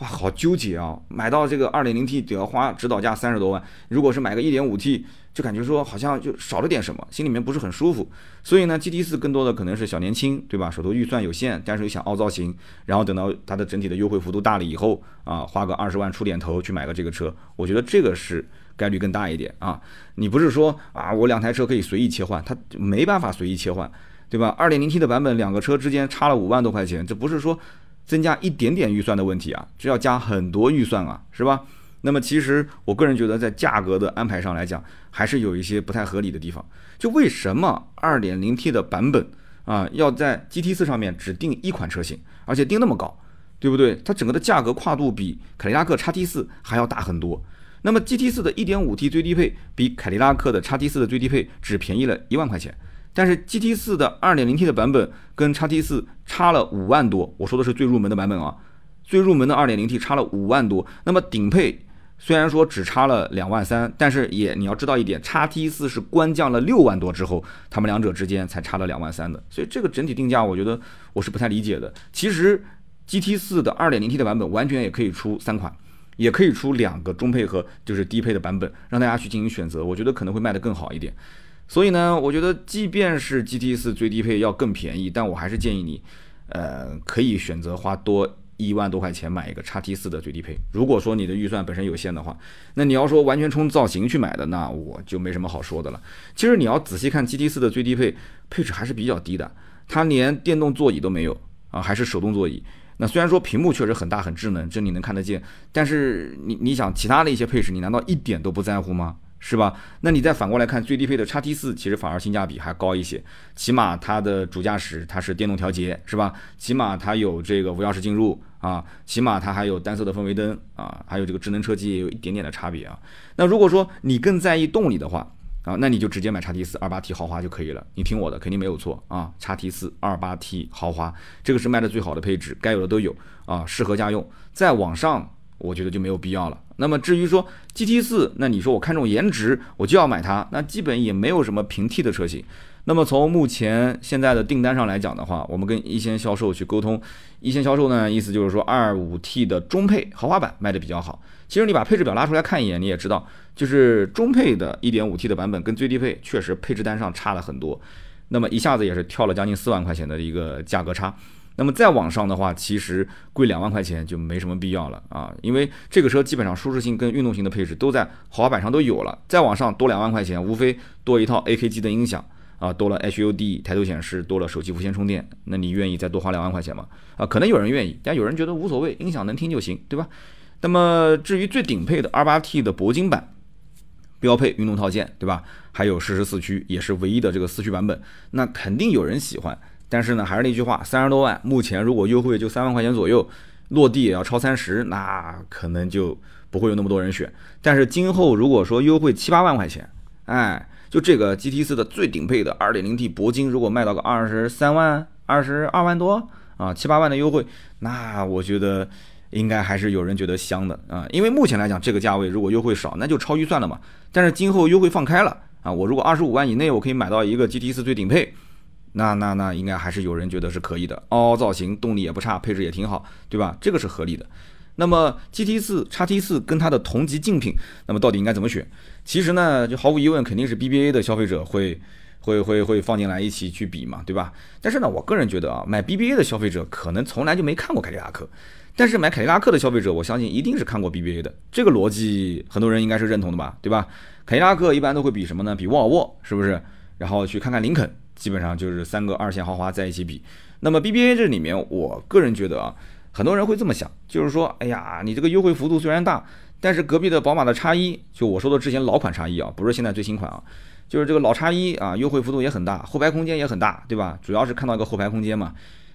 [0.00, 0.96] 哇，好纠结啊！
[1.08, 5.04] 买到这个二点零 T 得要花指导价三十多万，如果是买个一点五 T，
[5.38, 8.10] 就感觉说好像就少了点什么，心里面不是很舒服。
[8.42, 10.68] 所以呢，GT 四更多的可能是小年轻，对吧？
[10.68, 12.52] 手头预算有限，但是又想凹造型，
[12.86, 18.44] 然后等到它的整体的优惠幅度大了以后啊，花个二十万出点头去买个这个车，我觉得这个是
[18.76, 19.80] 概率更大一点啊。
[20.16, 23.88] 你不是说啊，我两台车可以随意切换，它没办法随意切换，
[24.28, 24.48] 对吧？
[24.58, 27.56] 二点零 T 的版本两个车之间差了五万多块钱，这不是说。
[28.08, 31.60] 增加一点点预算的问题啊，这要加很多预算啊，是吧？
[32.02, 36.64] 那么其实我个人觉得，在价格的安排上来讲，还是有一些不太合理的地方。
[36.98, 39.26] 就为什么 2.0T 的版本
[39.64, 43.18] 啊，要在 GT4 上面只定一款车型，而且定那么高，
[43.58, 43.96] 对不对？
[44.04, 47.42] 它整个的价格跨度比凯迪拉克 XT4 还要大很多。
[47.82, 52.74] 那么 GT4 的 1.5T 最低配比凯迪拉克的 XT4 的最低配只便宜了一万块钱。
[53.14, 58.56] 但是 GT 四的 2.0T 的版本跟 XT 四差了五万多，我说的是最入门的版本啊，
[59.02, 60.86] 最入门的 2.0T 差了五万多。
[61.04, 61.86] 那么顶配
[62.18, 69.42] 虽然说只差了两万三，但是也你要知道一点叉 T 四是官降了六万多之后，他们两者之间才差了两万三的。
[69.48, 70.78] 所以这个整体定价，我觉得
[71.12, 71.94] 我是不太理解的。
[72.12, 72.62] 其实
[73.06, 75.72] GT 四的 2.0T 的版本完全也可以出三款，
[76.16, 81.14] 也可以出两个中配和就是低配的版本，让大家去进行选择，我觉得可能会卖得更好一点。
[81.68, 86.02] 所以呢，我觉得即便是 GT 四最低配要更便宜，但我还是建议你，
[86.48, 90.58] 呃，可以选择花多一万多块钱买一个叉 T 四的最低配。
[90.72, 92.36] 如果说你的预算本身有限的话，
[92.74, 96.02] 那你要说完全冲造型去买的，那我就没什么好说的了。
[96.36, 98.14] 其实你要仔细看 GT 四的最低配
[98.50, 99.50] 配置还是比较低的，
[99.88, 101.34] 它连电动座椅都没有
[101.70, 102.62] 啊，还是手动座椅。
[102.98, 105.42] 那虽然说屏幕确实很大很智能，这你能看得见，
[105.72, 109.16] 但是你你想其他的一些配置，你难道一点都不在乎吗？
[109.40, 109.72] 是吧？
[110.00, 113.22] 那你再反过来看最低配的叉 T 四，其实反而性价比还高一些，
[113.54, 116.32] 起码它的主驾驶它是电动调节，是吧？
[116.58, 122.98] 起码它有这个无钥匙进入啊，起码它还有单色的氛围灯啊，还有这个智能车机也有一点点的差别啊。
[123.36, 125.26] 那如果说你更在意动力的话
[125.64, 127.86] 啊，那你就直接买叉 T 四二八 T 豪华就可以了。
[127.94, 129.32] 你听我的，肯定没有错啊。
[129.38, 133.14] 叉 T 四二八 T 豪华，这个是卖的最好的配置，该有的都有
[133.46, 134.28] 啊，适合家用。
[134.52, 135.30] 再往上。
[135.60, 136.60] 我觉得就没有必要了。
[136.76, 137.44] 那么至于说
[137.74, 142.44] GT 四，那你说我看中颜值，我就要买它，那基本也没有什么平替的车型。
[142.88, 146.98] 那么从目前现在的订单上来讲的话，我们跟一线销售去沟通，
[147.40, 151.20] 一线销售呢意思就是说二五 T 的中配豪华版卖的比较好。
[151.48, 157.78] 其实你把配置表拉出来看一眼，你也知道，就是中配的一点五 T 的版本跟最低配确实配置单上差了很多。
[158.28, 161.14] 那么一下子也是跳了将近四万块钱的一个价格差。
[161.56, 169.18] 那么再往上的话，其实贵两万块钱就没什么必要了啊，因为这个车基本上舒适性跟运动型的配置都在豪华版上都有了。
[169.28, 172.24] 再往上多两万块钱，无非多一套 AKG 的音响
[172.58, 175.28] 啊，多了 HUD 抬头显示，多了手机无线充电。
[175.44, 176.86] 那你愿意再多花两万块钱吗？
[177.16, 180.08] 啊，可能有人愿意，但有人觉得无所谓，音响能听就行，对吧？
[180.60, 183.32] 那么至于最顶配的 28T 的铂金版，
[184.18, 185.44] 标配运动套件，对吧？
[185.70, 188.00] 还有适时四驱，也是唯一的这个四驱版本，
[188.32, 189.56] 那肯定有人喜欢。
[189.88, 193.28] 但是呢，还是那句话，三十多万，目前如果优惠就三万块钱左右，
[193.68, 196.18] 落地也要超三十，那可能就
[196.50, 197.32] 不会有那么多人选。
[197.62, 199.88] 但是今后如果说优惠七八万块钱，
[200.24, 207.46] 哎，就这个 GT 四的最顶配的二点零 T 铂金，如果卖到个二十三万、二十二万多啊，七八万的优惠，
[207.80, 208.88] 那我觉得
[209.30, 211.06] 应该还是有人觉得香的啊。
[211.10, 213.78] 因为目前来讲，这个价位如果优惠少，那就超预算了嘛。
[214.10, 218.34] 但是今后优惠放开了啊，我如果二十五万以内，我可以买到一个 GT 四最顶配。
[218.92, 223.54] 那那那应该还是有人觉得是可以的，凹凹造型，动力也不差，配置也挺好，对吧？
[223.60, 224.24] 这个是合理的。
[224.76, 227.54] 那么 GT 四、叉 T 四跟它的同级竞品，
[227.86, 228.66] 那么到底应该怎么选？
[229.08, 231.80] 其实呢，就毫无疑问，肯定是 BBA 的消费者会
[232.20, 234.30] 会会会放进来一起去比嘛，对吧？
[234.60, 238.28] 但是呢，我个人觉得啊，买 BBA 的消费者可能从来就没看过凯迪拉克，
[238.76, 241.34] 但是买凯迪拉克的消费者，我相信一定是看过 BBA 的。
[241.50, 243.88] 这个逻辑很多人应该是认同的吧，对吧？
[244.26, 245.56] 凯迪拉克一般都会比什么呢？
[245.56, 246.60] 比沃尔沃，是不是？
[246.98, 247.90] 然后去看看林肯。
[248.14, 250.20] 基本上就是三个二线豪华在一起比，
[250.60, 252.74] 那么 BBA 这里面，我个人觉得啊，
[253.10, 256.26] 很多人会这么想，就是说，哎呀，你这个优惠幅度虽然大，
[256.60, 260.42] 但是隔壁的宝马的叉一，就我说的之前老款叉一啊，不是现在最新款啊，
[260.88, 264.18] 就是这个老叉一啊，优惠幅度也很大，后排空间也很大，对吧？
[264.22, 265.54] 主要是看到一个后排空间嘛。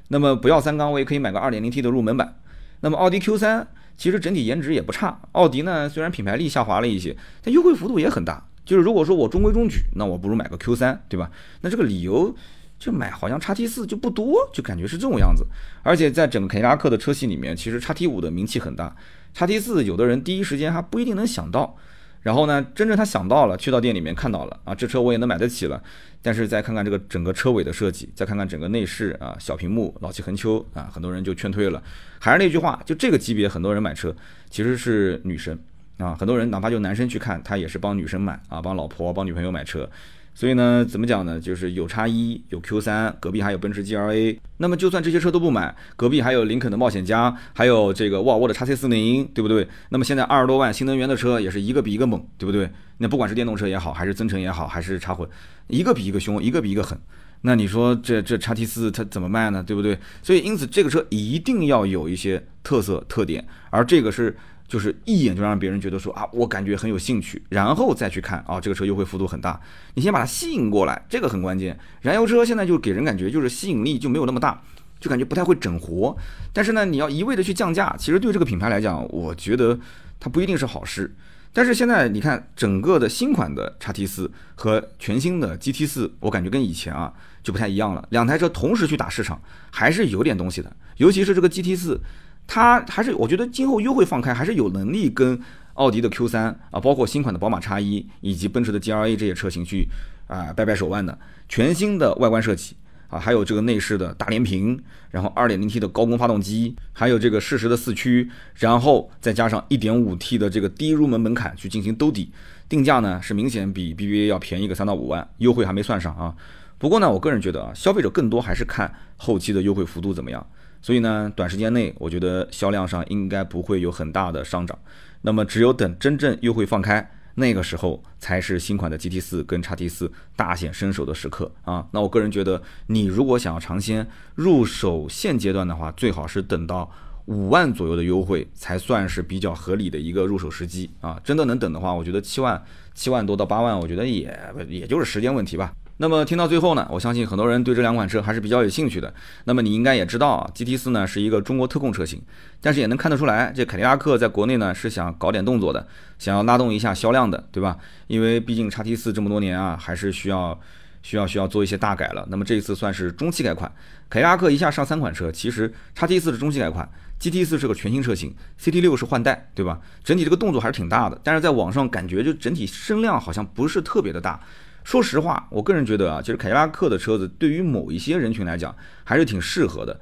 [0.10, 2.36] 那么不要三缸，我也可以买个 2.0T 的入门版。
[2.82, 3.66] 那么奥迪 Q3
[3.98, 8.46] 其实整体颜值也不差，奥迪呢虽然品牌力下滑了一些，但优惠幅度也很大。
[8.66, 11.30] 就是如果说我中规中矩，那我不如买个 Q 三，对吧？
[11.62, 12.34] 那这个理由
[12.80, 15.46] 就买好像叉 T 四就不多，就感觉是这种样子。
[15.82, 18.96] 而且在整个凯迪拉克的车系里面，其实叉 T 五的名气很大，
[19.34, 21.78] 叉 T 四有的人第一时间还不一定能想到。
[22.22, 25.84] 然后呢，真正他想到了，去到店里面看到了啊，这车我也能买得起了。
[26.22, 31.84] 但是再看看这个整个车尾的设计，再看看整个内饰啊，小屏幕，老气横秋啊，很多人就劝退了。
[32.20, 34.16] 还是那句话，就这个级别，很多人买车
[34.50, 35.60] 其实是女生。
[35.98, 39.90] 啊，很多人哪怕就男生去看，他也是帮女生买啊，帮老婆、帮女朋友买车。
[40.36, 41.40] 所以呢，怎么讲呢？
[41.40, 44.40] 就是有叉一，有 Q 三，隔壁还有奔驰 G L A。
[44.58, 49.68] 那么就算这些车都不买，隔壁还有林肯的冒险家，还有这个沃尔沃的叉 C 四零，对不对？
[49.90, 52.68] 那么现在二十多万新能源的车也是一个比一个猛，对不对？
[52.98, 55.28] 那不管是电动车也好，还是增程也好，还是插混，
[55.68, 56.98] 一个比一个凶，一个比一个狠。
[57.42, 59.62] 那你说这这叉 T 四它怎么卖呢？
[59.62, 60.00] 对不对？
[60.24, 64.36] 所以因此这个车一定要有一些特色特点，而这个是。
[64.74, 69.62] 就是一眼就让别人觉得说啊，我感觉很有兴趣，然后再去看啊，这个车优惠幅度很大，
[69.94, 71.78] 你先把它吸引过来，这个很关键。
[72.02, 74.60] 燃油车现在就给人感觉就是吸引力就没有那么大，
[75.00, 76.18] 就感觉不太会整活。
[76.52, 79.80] 但是呢，你要一味的去降价，其实对这个品牌来讲，我觉得
[80.20, 81.14] 它不一定是好事。
[81.54, 88.04] 但是现在你看整个的新款的叉 T 四和全新的 GT 四，我感觉跟以前啊就不太一样了。
[88.10, 92.00] 两台车同时去打市场，还是有点东西的，尤其是这个 GT 四。
[92.48, 95.40] 它还是我觉得今后优惠放开还是有能力跟
[95.76, 99.88] 奥迪的 Q 三啊，包括新款的宝马叉一以及奔驰的 G L A 这些车型去
[100.28, 101.18] 啊掰掰手腕的。
[101.50, 102.76] 全新的外观设计
[103.08, 104.80] 啊，还有这个内饰的大连屏，
[105.10, 112.32] 然后 2.0T 的高功发动机，还有这个适时的四驱，然后再加上 1.5T 的这个低入门门槛去进行兜底，
[112.68, 116.36] 定价呢是明显比 BBA 要便宜个三到五万，优惠还没算上啊。
[116.78, 120.46] 不过呢，我个人觉得啊，消费者更多还是看后期的优惠幅度怎么样。
[120.84, 124.78] 所以呢，短时间内我觉得销量上应该不会有很大的上涨。
[125.22, 131.88] 那么只有等真正优惠放开，那个时候才是新款的 GT 四跟叉 T 四大显身手的时刻啊。
[131.92, 136.92] 那我个人觉得，你如果想要尝鲜入手，现阶段的话，最好是等到
[137.28, 141.18] 五万左右的优惠才算是比较合理的一个入手时机啊。
[141.24, 142.62] 真的能等的话，我觉得七万
[142.94, 145.74] 七万多到八万，我觉得也也就是时间问题吧。
[145.98, 149.14] 那么听到最后呢，我相信很多人对这两款车还是比较有兴趣的。
[149.46, 152.22] 那么你应该也知道啊，GT 四呢是一个中国特供车型，
[152.60, 157.78] 但是也能看得出来，这凯迪拉克在国内呢是想搞点动作的，想要拉动一下销量的，对吧？
[158.08, 160.60] 因为毕竟叉 T 四这么多年啊，还是需要
[161.04, 162.26] 需要需要做一些大改了。
[162.30, 163.72] 那么这一次算是中期改款，
[164.10, 169.80] 凯迪拉克一下上三款车，其实叉 T 四是中期改款，GT 四是个全新车型，CT 六是换代，对吧？
[170.04, 174.40] 整体这个动作还是挺大的，但是在网上感觉就整体声量好像不是特别的大。
[174.84, 180.00] 说实话，我个人觉得啊，其实凯迪拉克的车子对于某一些人群来讲还是挺适合的。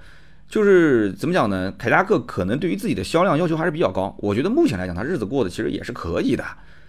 [0.48, 1.74] 就是怎么讲呢？
[1.78, 4.14] 凯迪拉克可能对于自己的销量要求还是比较高。
[4.20, 6.44] 我觉得目前来讲，它日子过得其实也是可以的，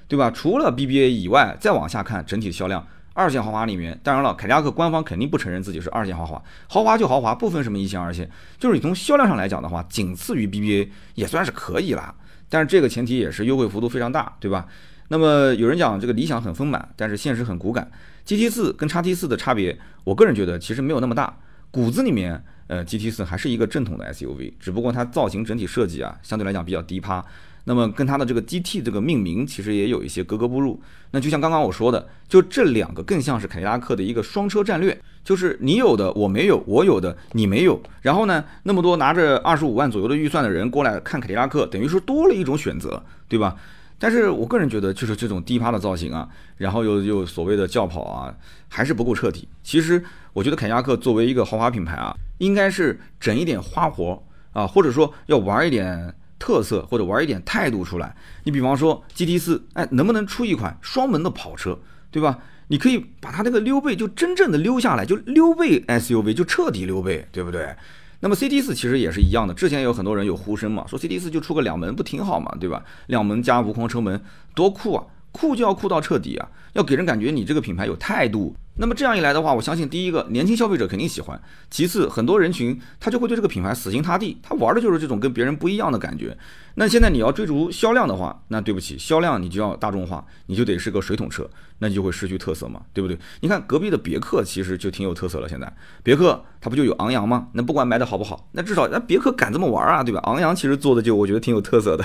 [0.09, 0.31] 对吧？
[0.33, 8.29] 除了 BBA 以外，再往下看整体销量，二线豪华里面，当然了，凯迪拉克官方肯定不承认自己是二线豪华，豪华就豪华，不分什么一线二线。
[8.59, 12.13] 就是你从销量上来讲的话，仅次于 BBA 也算是可以了。
[12.49, 14.67] 但是这个前提也是优惠幅度非常大，对吧？
[15.09, 17.91] 那么有人讲这个理想很丰满，但是现实很骨感。
[18.25, 21.37] GT 四跟叉 T 四的差别，我个人觉得其实没有那么大。
[21.71, 27.25] 骨子里面，呃，GT 四还是一个正统的 SUV，只不过它造型整体设计啊，相对来讲比较低趴。
[27.65, 30.81] 那么跟它的这个 GT 这个命名其实也有一些格格不入。
[31.13, 37.81] 那就像刚刚我说的，就这两个更像是凯迪拉克的一个双车战略，就是你有的我没有，我有的你没有。
[38.01, 43.57] 然后呢，那么多拿着二十五万左右的预算的人过来看凯迪拉克，等于说多了一种选择，对吧？
[44.03, 48.35] 但是我个人觉得，就是这种低趴的造型啊，然后又又所谓的轿跑啊，
[48.67, 49.47] 还是不够彻底。
[49.63, 54.21] 其实我觉得凯迪拉克作为一个豪华品牌啊，应该是整一点花活
[54.53, 58.17] 啊，或者说要玩一点特色，或者玩一点态度出来。
[58.43, 61.79] 你比方说 GT 四，哎，能不能出一款双门的跑车，
[62.11, 62.41] 对吧？
[62.67, 67.77] 你可以把它那个溜背就真正的溜下来，就溜背 SUV 就彻底溜背，对不对？
[68.25, 72.85] 那么 C D 四其实也是一样的，之前有很多人有呼声嘛，说 C D 四就出个两门不挺好嘛，对吧？
[73.09, 74.23] 两门加无框车门
[74.55, 78.55] 多酷啊，酷就要酷到彻底啊，要给人感觉你这个品牌有态度。
[78.79, 86.39] 那么这样一来的话，我相信第一个年轻消费者肯定喜欢，其次很多人群他就会对这个品牌死心塌地，他玩的就是这种跟别人不一样的感觉。
[86.75, 93.19] 那现在你要追逐销量的话，那对不起，销量你就要大众化，你就得是个水桶车，那你就会失去特色嘛，对不对？
[93.41, 95.71] 你看隔壁的别克其实就挺有特色了，现在
[96.03, 97.49] 别克它不就有昂扬吗？
[97.53, 100.21] 那不管卖的好不好，那至少那别克敢这么玩啊，对吧？
[100.25, 102.05] 昂扬其实做的就我觉得挺有特色的，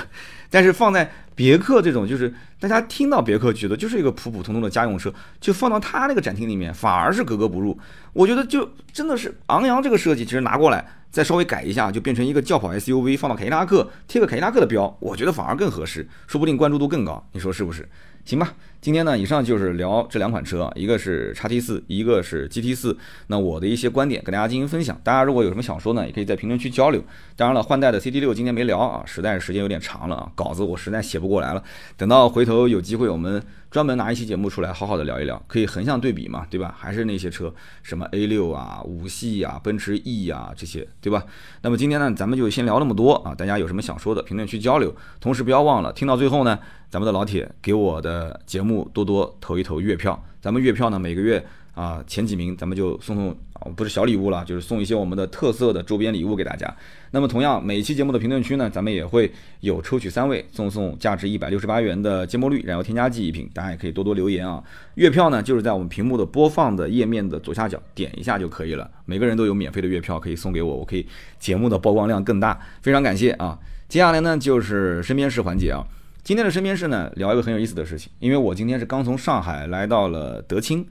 [0.49, 7.77] 但是放在别克这种就是大家听到别克觉得就是一个普普通通的家用车，就放到他那个展厅里面反而是格格不入。
[8.11, 10.83] 我觉得就真的是昂扬这个设计，其实拿过来。
[11.09, 17.87] 再稍微改一下，就变成一个轿跑 SUV，放到凯迪拉克贴个凯迪拉克的标，我觉得反而更合适，说不定关注度更高，你说是不是？
[18.27, 22.97] 行吧，今天呢，以上就是聊这两款车，一个是叉 T 四，一个是 GT 四。
[23.27, 27.01] 那我的一些观点跟大家进行分享，大家如果有什么想说呢，也可以在评论区交流。
[27.37, 31.63] 当然了，换代的 CT 六今天没聊啊，实在是时间有点长了啊，稿子我实在写不过来了。
[31.95, 36.75] 等到回头有机会，我们专门拿一期节目出来，好好的聊一聊，可以横向对比嘛，对吧？
[36.77, 41.23] 还是那些车，什么 A 六啊、五系啊、奔驰 E 啊这些，对吧？
[41.61, 44.93] 那么今天呢，咱们就先聊那么多啊，大家有什么想说的，评论区交流。
[45.21, 46.59] 同时不要忘了，听到最后呢。
[46.89, 56.73] 咱们的老铁给我的节目多多投一投月票，咱们月票呢每个月啊前几名咱们就送送啊不是小礼物了，就是送一些我们的特色的周边礼物给大家。
[57.11, 64.63] 那么同样每期节目的评论区呢，咱们也会有抽取三位送送价值一百六十八元的芥末绿燃油添加剂一瓶，大家也可以多多留言啊。
[64.95, 71.05] 月票呢就是在我们屏幕的播放的页面的左下角点一下就可以了，每个人都有免费的月票可以送给我，我可以
[71.37, 73.59] 节目的曝光量更大，非常感谢啊。
[73.89, 75.85] 接下来呢就是身边事环节啊。
[76.27, 78.11] 今天的身边事呢，聊一个很有意思的事情。
[78.19, 80.85] 因为我今天是刚从上海来到了德清，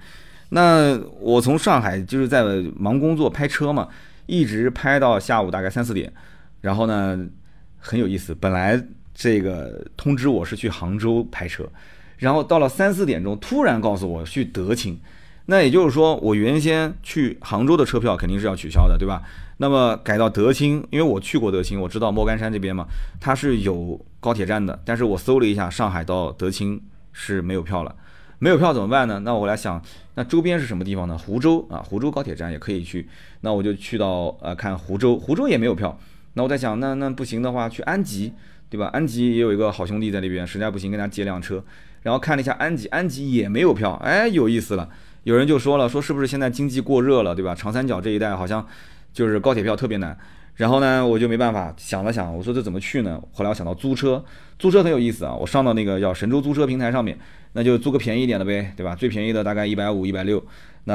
[0.48, 2.42] 那我从上海就是在
[2.74, 3.86] 忙工作拍车嘛，
[4.24, 6.10] 一直拍到下午大概三四点。
[6.62, 7.20] 然后呢，
[7.76, 8.82] 很有意思，本来
[9.14, 11.68] 这个通知我是去杭州拍车，
[12.16, 14.98] 然后到了三四点钟，突然告诉我去德清。
[15.46, 19.22] 那也就是说，我原先去杭州的车票肯定是要取消的，对吧？
[19.58, 22.86] 那么改到德清，因为我去过德清，我知道莫干山这边嘛，
[23.20, 24.78] 它是有高铁站的。
[24.84, 26.82] 但是我搜了一下，上海到德清
[27.12, 27.94] 是没有票了。
[28.38, 29.20] 没有票怎么办呢？
[29.20, 29.80] 那我来想，
[30.14, 31.16] 那周边是什么地方呢？
[31.16, 33.08] 湖州啊，湖州高铁站也可以去。
[33.40, 35.98] 那我就去到呃看湖州，湖州也没有票。
[36.34, 38.34] 那我在想，那那不行的话，去安吉，
[38.68, 38.88] 对吧？
[38.88, 41.64] 安吉也有一个好兄弟在那边，实在不行跟他借辆车。
[42.02, 43.94] 然后看了一下安吉，安吉也没有票。
[44.04, 44.90] 哎，有意思了。
[45.26, 47.52] 有人就说了，说是不是现在经济过热了，对吧？
[47.52, 48.64] 长三角这一带好像
[49.12, 50.16] 就是高铁票特别难。
[50.54, 53.20] 然后呢，我就没办法，想了想，我说这怎么去呢？
[53.32, 54.24] 后来我想到租车，
[54.56, 55.34] 租车很有意思啊。
[55.34, 57.18] 我上到那个叫神州租车平台上面，
[57.54, 58.94] 那就租个便宜一点的呗，对吧？
[58.94, 60.40] 最便宜的大概一百五、一百六，
[60.84, 60.94] 那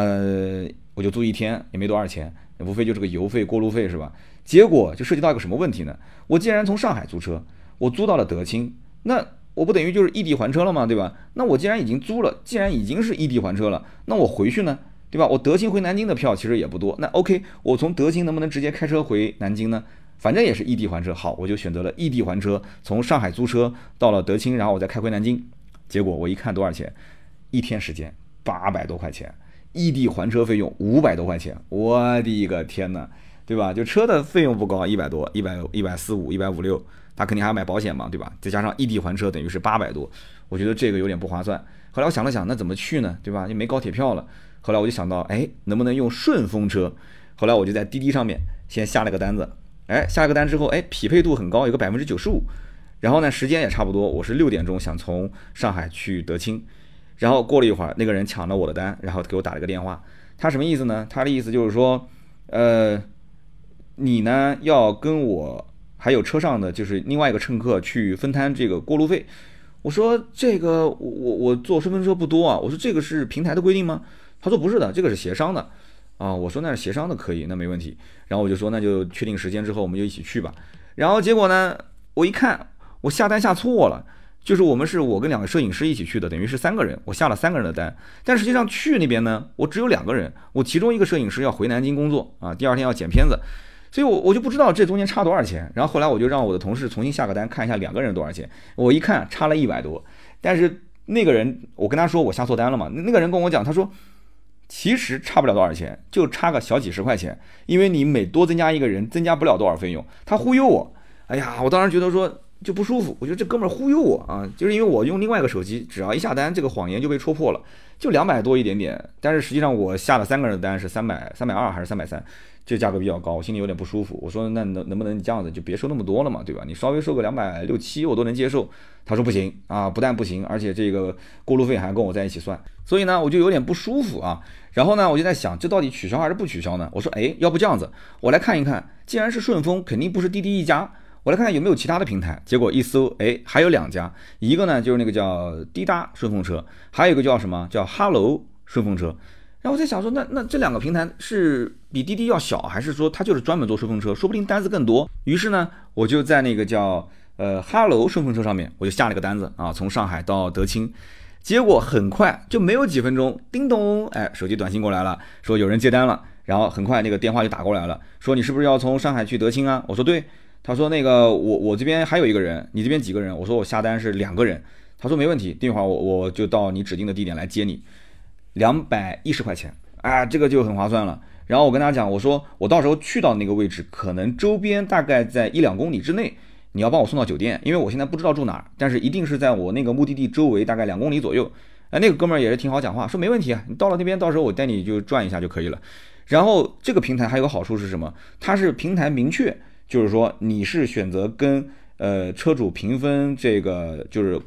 [0.94, 4.14] 我就租一天，也没多少钱，无非就是个油费、过路费，是吧？
[4.46, 5.94] 结果就涉及到一个什么问题呢？
[6.28, 7.44] 我既然从上海租车，
[7.80, 8.74] 我租到了德清，
[9.04, 9.22] 那
[9.54, 10.86] 我不等于就是异地还车了吗？
[10.86, 11.14] 对吧？
[11.34, 14.80] 那我既然已经租了，既然已经是异地还车了，那我回去呢？
[15.10, 15.28] 对吧？
[15.28, 16.96] 我德清回南京的票其实也不多。
[17.00, 19.84] 那 OK，我从德清能不能直接开车回南京呢？
[20.18, 21.14] 反正也是异地还车。
[21.14, 25.44] 好，我就选择了异地还车，从上海租车到了德清，然后我再开回南京。
[25.90, 26.94] 结果我一看多少钱？
[27.50, 29.34] 一天时间八百多块钱，
[29.74, 31.58] 异地还车费用五百多块钱。
[31.68, 33.10] 我的个天哪，
[33.46, 33.74] 对吧？
[33.74, 36.82] 就车的费用不高，一百多，一百一百四五，一百五六，
[37.22, 38.34] 他肯定还要买保险嘛，对吧？
[38.42, 40.10] 再加上异地还车，等于是八百多。
[40.50, 41.64] 我觉得这个有点不划算。
[41.92, 43.16] 后来我想了想，那怎么去呢？
[43.22, 43.48] 对吧？
[43.48, 44.26] 又没高铁票了。
[44.62, 46.96] 后来我就想到，哎，能不能用顺风车？
[47.36, 49.52] 后来我就在滴滴上面先下了个单子，
[49.86, 52.42] 哎，下了个单之后，哎，匹配度很高，有个百分之九十五。
[53.00, 56.66] 然后呢，时间也差不多，我是六点钟想从上海去德清。
[57.18, 60.04] 然后过了一会儿，那个人抢了我的单，然后给我打了个电话。
[60.38, 61.06] 他什么意思呢？
[61.08, 62.10] 他的意思就是说，
[62.48, 63.00] 呃，
[63.96, 65.68] 你呢要跟我
[66.04, 69.24] 还有车上的就是另外一个乘客去分摊这个过路费。
[69.84, 72.58] 我说这个我我我坐顺风车不多啊。
[72.58, 74.02] 我说这个是平台的规定吗？
[74.42, 75.70] 他说不是的，这个是协商的，
[76.18, 77.96] 啊，我说那是协商的，可以，那没问题。
[78.28, 80.52] 然后我就说那就确定时间之后，我们就一起去吧。
[80.96, 81.78] 然后结果呢，
[82.16, 82.72] 我一看，
[83.02, 84.04] 我下单下错了，
[84.44, 87.96] 就是我们是我跟两个摄影师一起去的，等于是三个人，我下了三个人的单。
[88.24, 93.40] 但实际上去那边呢，我只有两个人，我其中一个摄影师要回南京工作啊，第二天要剪片子，
[93.92, 95.72] 所以我我就不知道这中间差多少钱。
[95.76, 98.50] 然后后来我就让我的同事重新下个单，看一下两个人多少钱。
[98.76, 100.04] 我一看差了一百多，
[100.40, 103.92] 但是那个人我跟他说我下错单了嘛，那个人跟我讲，他说。
[104.74, 110.02] 其实差不了多少钱，就差个小几十块钱，因为你每多增加一个人，增加不了多少费用。
[110.26, 110.94] 他忽悠我，
[111.28, 117.62] 哎呀，我当时觉得说就不舒服，我觉得这哥们儿忽悠我啊，就是因为我用另外一个手机，只要一下单，这个谎言就被戳破了，
[118.00, 122.24] 就两百多一点点，但是实际上我下了三个人的单是三百三百二还是三百三。
[122.66, 124.18] 这价格比较高，我心里有点不舒服。
[124.22, 126.64] 我说那能能不能你这样子就别收那么多了嘛，对吧？
[126.66, 128.70] 你稍微收个两百六七我都能接受。
[129.04, 132.62] 他说不行啊，不但不行，而且这个过路费还跟我在一起算。
[132.86, 134.42] 所以呢，我就有点不舒服啊。
[134.74, 136.88] 然后呢，我就在想，这到底取消还是不取消呢？
[136.94, 137.90] 我说，哎，要不这样子，
[138.20, 138.90] 我来看一看。
[139.08, 140.94] 既然是顺丰，肯定不是滴滴一家，
[141.24, 142.40] 我来看看有没有其他的平台。
[142.46, 149.18] 结果一搜，哎，还有两家，一个呢就是那个叫滴答顺风车，还有一个叫什么叫哈喽顺风车。
[149.62, 154.14] 然后我在想说，那那这两个平台是比滴滴要小，还是说它就是专门做顺风车？
[154.16, 155.10] 说不定单子更多。
[155.26, 157.08] 于是呢，我就在那个叫
[157.38, 160.92] 呃哈喽顺风车上面，我就下了个单子啊，从上海到德清。
[161.42, 166.24] 结果很快就没有几分钟，叮咚，哎，手机短信过来了，说有人接单了。
[166.46, 169.84] 然后很快那个电话就打过来了，说你是不是要从上海去德清啊？
[169.88, 170.24] 我说对。
[170.64, 173.36] 他说那个我我这边还有一个人，你这边几个人？
[173.36, 174.62] 我说我下单是两个人。
[175.00, 177.82] 他说没问题，等会儿我我就到你指定的地点来接你。
[178.54, 181.22] 两百一十块钱，啊，这个就很划算了。
[181.48, 186.34] 然后我跟他讲，我说我到时候去到那个位置，可能周边大概在一两公里之内，
[186.72, 191.52] 你要帮我送到酒店，因为我现在不知道住哪儿，但是一定是在我那个目的地周围大概两公里左右。
[191.90, 195.82] 哎，那个哥们儿也是挺好讲话，说没问题啊，你到了那边，到时候我带你就转一下就可以了。
[196.28, 198.14] 然后这个平台还有个好处是什么？
[198.40, 199.58] 它是平台明确，
[199.90, 204.40] 就是说你是选择跟呃车主平分这个就是。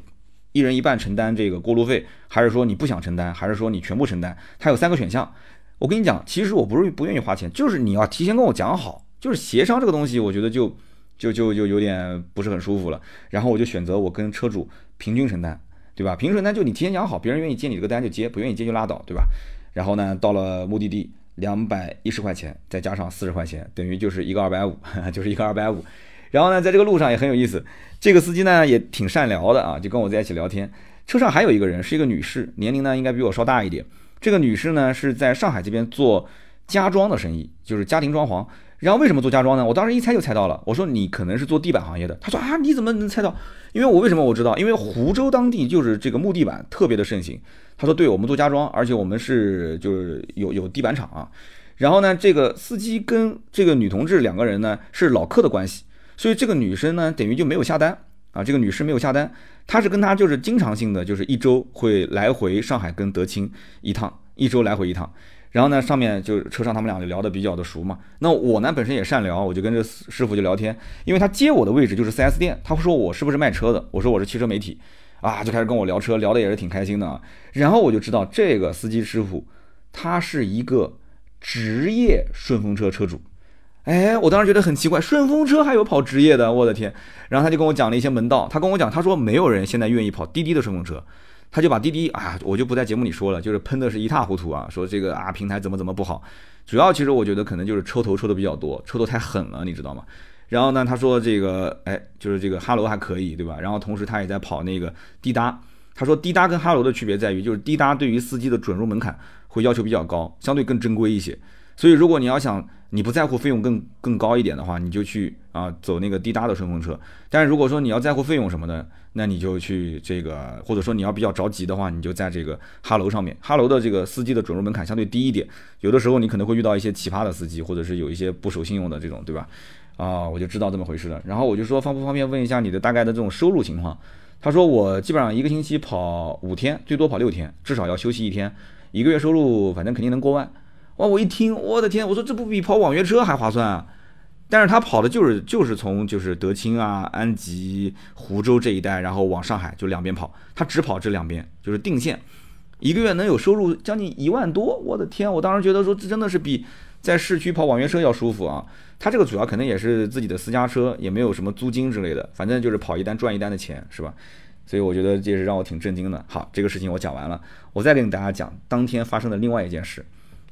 [0.55, 4.37] 一人一半承担这个过路费，还是说你不想承担，还是说你全部承担？
[4.57, 5.29] 它有三个选项。
[5.79, 10.73] 我跟你讲，其实我不是不愿意花钱，就是你要提前跟我讲好，就是协商这个东西，我觉得就
[11.17, 13.01] 就就就有点不是很舒服了。
[13.31, 15.59] 然后我就选择我跟车主平均承担，
[15.93, 16.15] 对吧？
[16.15, 19.27] 平均承担就你提前讲好，别人愿意接你这个单就接，不愿意接就拉倒，对吧？
[19.73, 24.79] 然后呢，到了目的地，两百一十块钱再加上四十块钱，等于就是一个二百五，
[25.11, 25.83] 就是一个二百五。
[26.31, 27.63] 然后呢，在这个路上也很有意思，
[28.05, 30.71] 这个司机呢也挺善聊的啊，就跟我在一起聊天。
[31.07, 33.83] 车上还有一个人，是一个女士，年龄呢应该比我稍大一点。
[34.21, 36.29] 这个女士呢是在上海这边做
[36.67, 38.45] 家装的生意，就是家庭装潢。
[38.77, 39.65] 然后为什么做家装呢？
[39.65, 42.15] 我当时一猜就猜到了，我说你可能是做地板行业的。
[42.21, 43.35] 他说啊，你怎么能猜到？
[43.73, 44.55] 因为我为什么我知道？
[44.55, 47.41] 因为湖州当地就是这个木地板特别的盛行。
[47.75, 51.27] 他说对我们做家装，而且我们是就是有有地板厂啊。
[51.77, 55.85] 然后呢，这个司机跟这个女同志两个人呢是老客的关系。
[56.17, 57.97] 所以这个女生呢，等于就没有下单
[58.31, 58.43] 啊。
[58.43, 59.31] 这个女士没有下单，
[59.67, 63.51] 她是跟他就是经常性的，就是一周会来回上海跟德清
[63.81, 65.11] 一趟，一周来回一趟。
[65.51, 67.97] 然后呢，上面就车上他们俩就聊得比较的熟嘛。
[68.19, 74.77] 那我呢本身也善聊，我就跟这师傅就聊天，因为他接我的位置就是 4S 店，他会说我是不是卖车的，我说我是汽车媒体，
[75.21, 77.21] 啊，就开始跟我聊车，聊的也是挺开心的啊。
[77.53, 79.47] 然后我就知道这个司机师傅
[79.93, 80.97] 他是一个
[81.39, 83.21] 职业顺风车车主。
[83.85, 86.91] 哎，我当时觉得很奇怪，顺风车还有跑职业的，我的天！
[87.29, 91.03] 然后他就跟我讲了一些门道，他跟我讲，他说没有人现在愿意跑滴滴的顺风车，
[91.51, 96.23] 他就把滴滴啊，我就不在节目里说了，就是喷的是一塌糊涂啊，说这个啊平台怎么怎么不好，
[96.65, 100.03] 主要其实我觉得可能就是抽头抽的比较多，抽的太狠了，你知道吗？
[100.49, 103.59] 然后呢，他说这个哎，就是这个哈罗还可以，对吧？
[103.59, 105.59] 然后同时他也在跑那个滴答，
[105.93, 109.15] 他说滴答跟哈罗的区别在于，就是滴答对于司机的准入门槛
[109.47, 111.37] 会要求比较高，相对更正规一些。
[111.77, 112.65] 所以，如果你要想
[112.95, 116.97] 你不在乎费用更更高一点的话，你就去啊走那个滴答的顺风车。
[117.29, 123.35] 但是如果说你要在乎费用什么的，那你就去这个，或者说你要比较着急的话，你就在这个哈楼上面。
[123.41, 125.45] 哈楼的这个司机的准入门槛相对低一点，
[125.81, 129.45] 有的时候你可能会遇到一些奇葩的司机，或者是有一些不守信用的这种，对吧？
[129.97, 131.21] 啊，我就知道这么回事了。
[131.25, 133.97] 然后我就说方不方便问一下你的大概的这种收入情况？
[134.41, 138.49] 他说我基本上一个星期跑五天，最多跑六天，至少要休息一天，
[138.91, 140.49] 一个月收入反正肯定能过万。
[140.97, 141.07] 哇！
[141.07, 142.07] 我一听，我的天！
[142.07, 143.85] 我说这不比跑网约车还划算啊？
[144.47, 152.21] 但是他跑的就是就是从就是德清啊、安吉、湖州这一带，然后往上海就两边跑，他只跑这两边，就是定线，
[152.79, 154.77] 一个月能有收入将近一万多。
[154.77, 155.31] 我的天！
[155.31, 156.65] 我当时觉得说这真的是比
[157.01, 158.65] 在市区跑网约车要舒服啊。
[158.97, 164.13] 他这个主要可能也是自己的私家车，也没有什么租金之类的，反正就是跑一单赚一单的钱，是吧？
[164.65, 166.23] 所以我觉得这是让我挺震惊的。
[166.27, 167.41] 好，这个事情我讲完了，
[167.73, 170.05] 我再跟大家讲当天发生的另外一件事。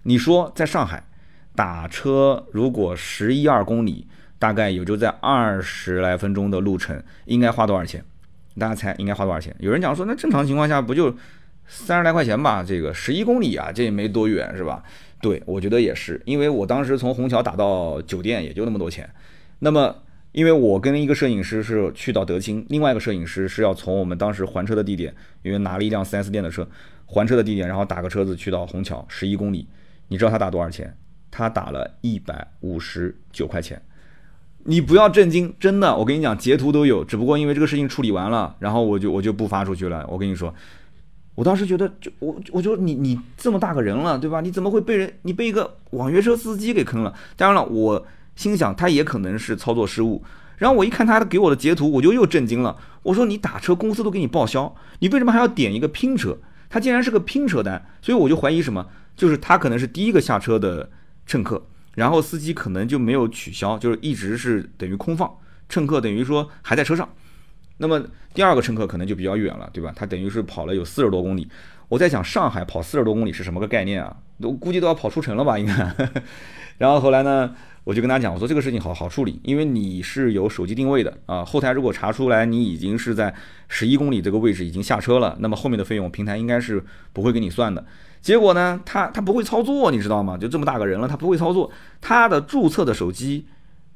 [0.03, 1.03] 你说在上海
[1.55, 4.05] 打车，如果十一二公里，
[4.37, 8.03] 大概也就在二十来分钟的路程，应该花多少钱？
[8.59, 9.55] 大家猜应该花多少钱？
[9.59, 11.15] 有人讲说，那正常情况下不就
[11.65, 12.61] 三十来块钱吧？
[12.61, 14.83] 这个十一公里啊，这也没多远是吧？
[15.21, 19.09] 对，我觉得也是，因为我当时从虹桥打到酒店也就那么多钱。
[19.59, 19.95] 那么，
[20.33, 26.67] 因为我跟一个摄影师是去到德清，另外一个摄影师是要从我们当时还车的地点，因为拿了一辆 4S 店的车，
[27.05, 29.65] 还车的地点，然后打个车子去到虹桥，十一公里。
[30.07, 30.95] 你知道他打多少钱？
[31.31, 33.81] 他打了一百五十九块钱。
[34.65, 37.03] 你不要震惊，真的，我跟你讲，截图都有。
[37.03, 40.05] 只不过因为这个事情处理完了，然后我就我就不发出去了。
[40.07, 40.53] 我跟你说，
[41.35, 44.39] 我当时觉得，就我我就你你这么大个人了，对吧？
[44.41, 47.13] 你怎么会被人你被一个网约车司机给坑了？
[47.35, 50.23] 当然了，我心想他也可能是操作失误。
[50.57, 52.77] 然后我一看他给我的截图，我就又震惊了。
[53.01, 56.37] 我说你打车公司都给你报销，你为什么还要点一个拼车？
[56.69, 58.87] 他竟然是个拼车单，所以我就怀疑什么？
[59.15, 60.89] 就是他可能是第一个下车的
[61.25, 65.31] 乘客，然后司机可能就没有取消，就是一直是等于空放，
[65.69, 67.07] 乘客等于说还在车上。
[67.77, 68.03] 那么
[68.33, 69.91] 第二个乘客可能就比较远了，对吧？
[69.95, 71.47] 他等于是跑了有四十多公里。
[71.89, 74.15] 我在想上海跑四十多公里是什么个概念啊？
[74.37, 75.95] 我估计都要跑出城了吧，应该。
[76.77, 77.55] 然后后来呢？
[77.83, 83.33] 我就跟他讲，我说这个事情好好处理，因为你是有手机定位的啊，后台如果查出来你已经是在
[83.67, 86.81] 十一公里这个位置已经下车了，那么后面的费用平台应该是
[87.11, 87.83] 不会给你算的。
[88.21, 90.37] 结果呢，他他不会操作，你知道吗？
[90.37, 91.69] 就这么大个人了，他不会操作，
[91.99, 93.45] 他的注册的手机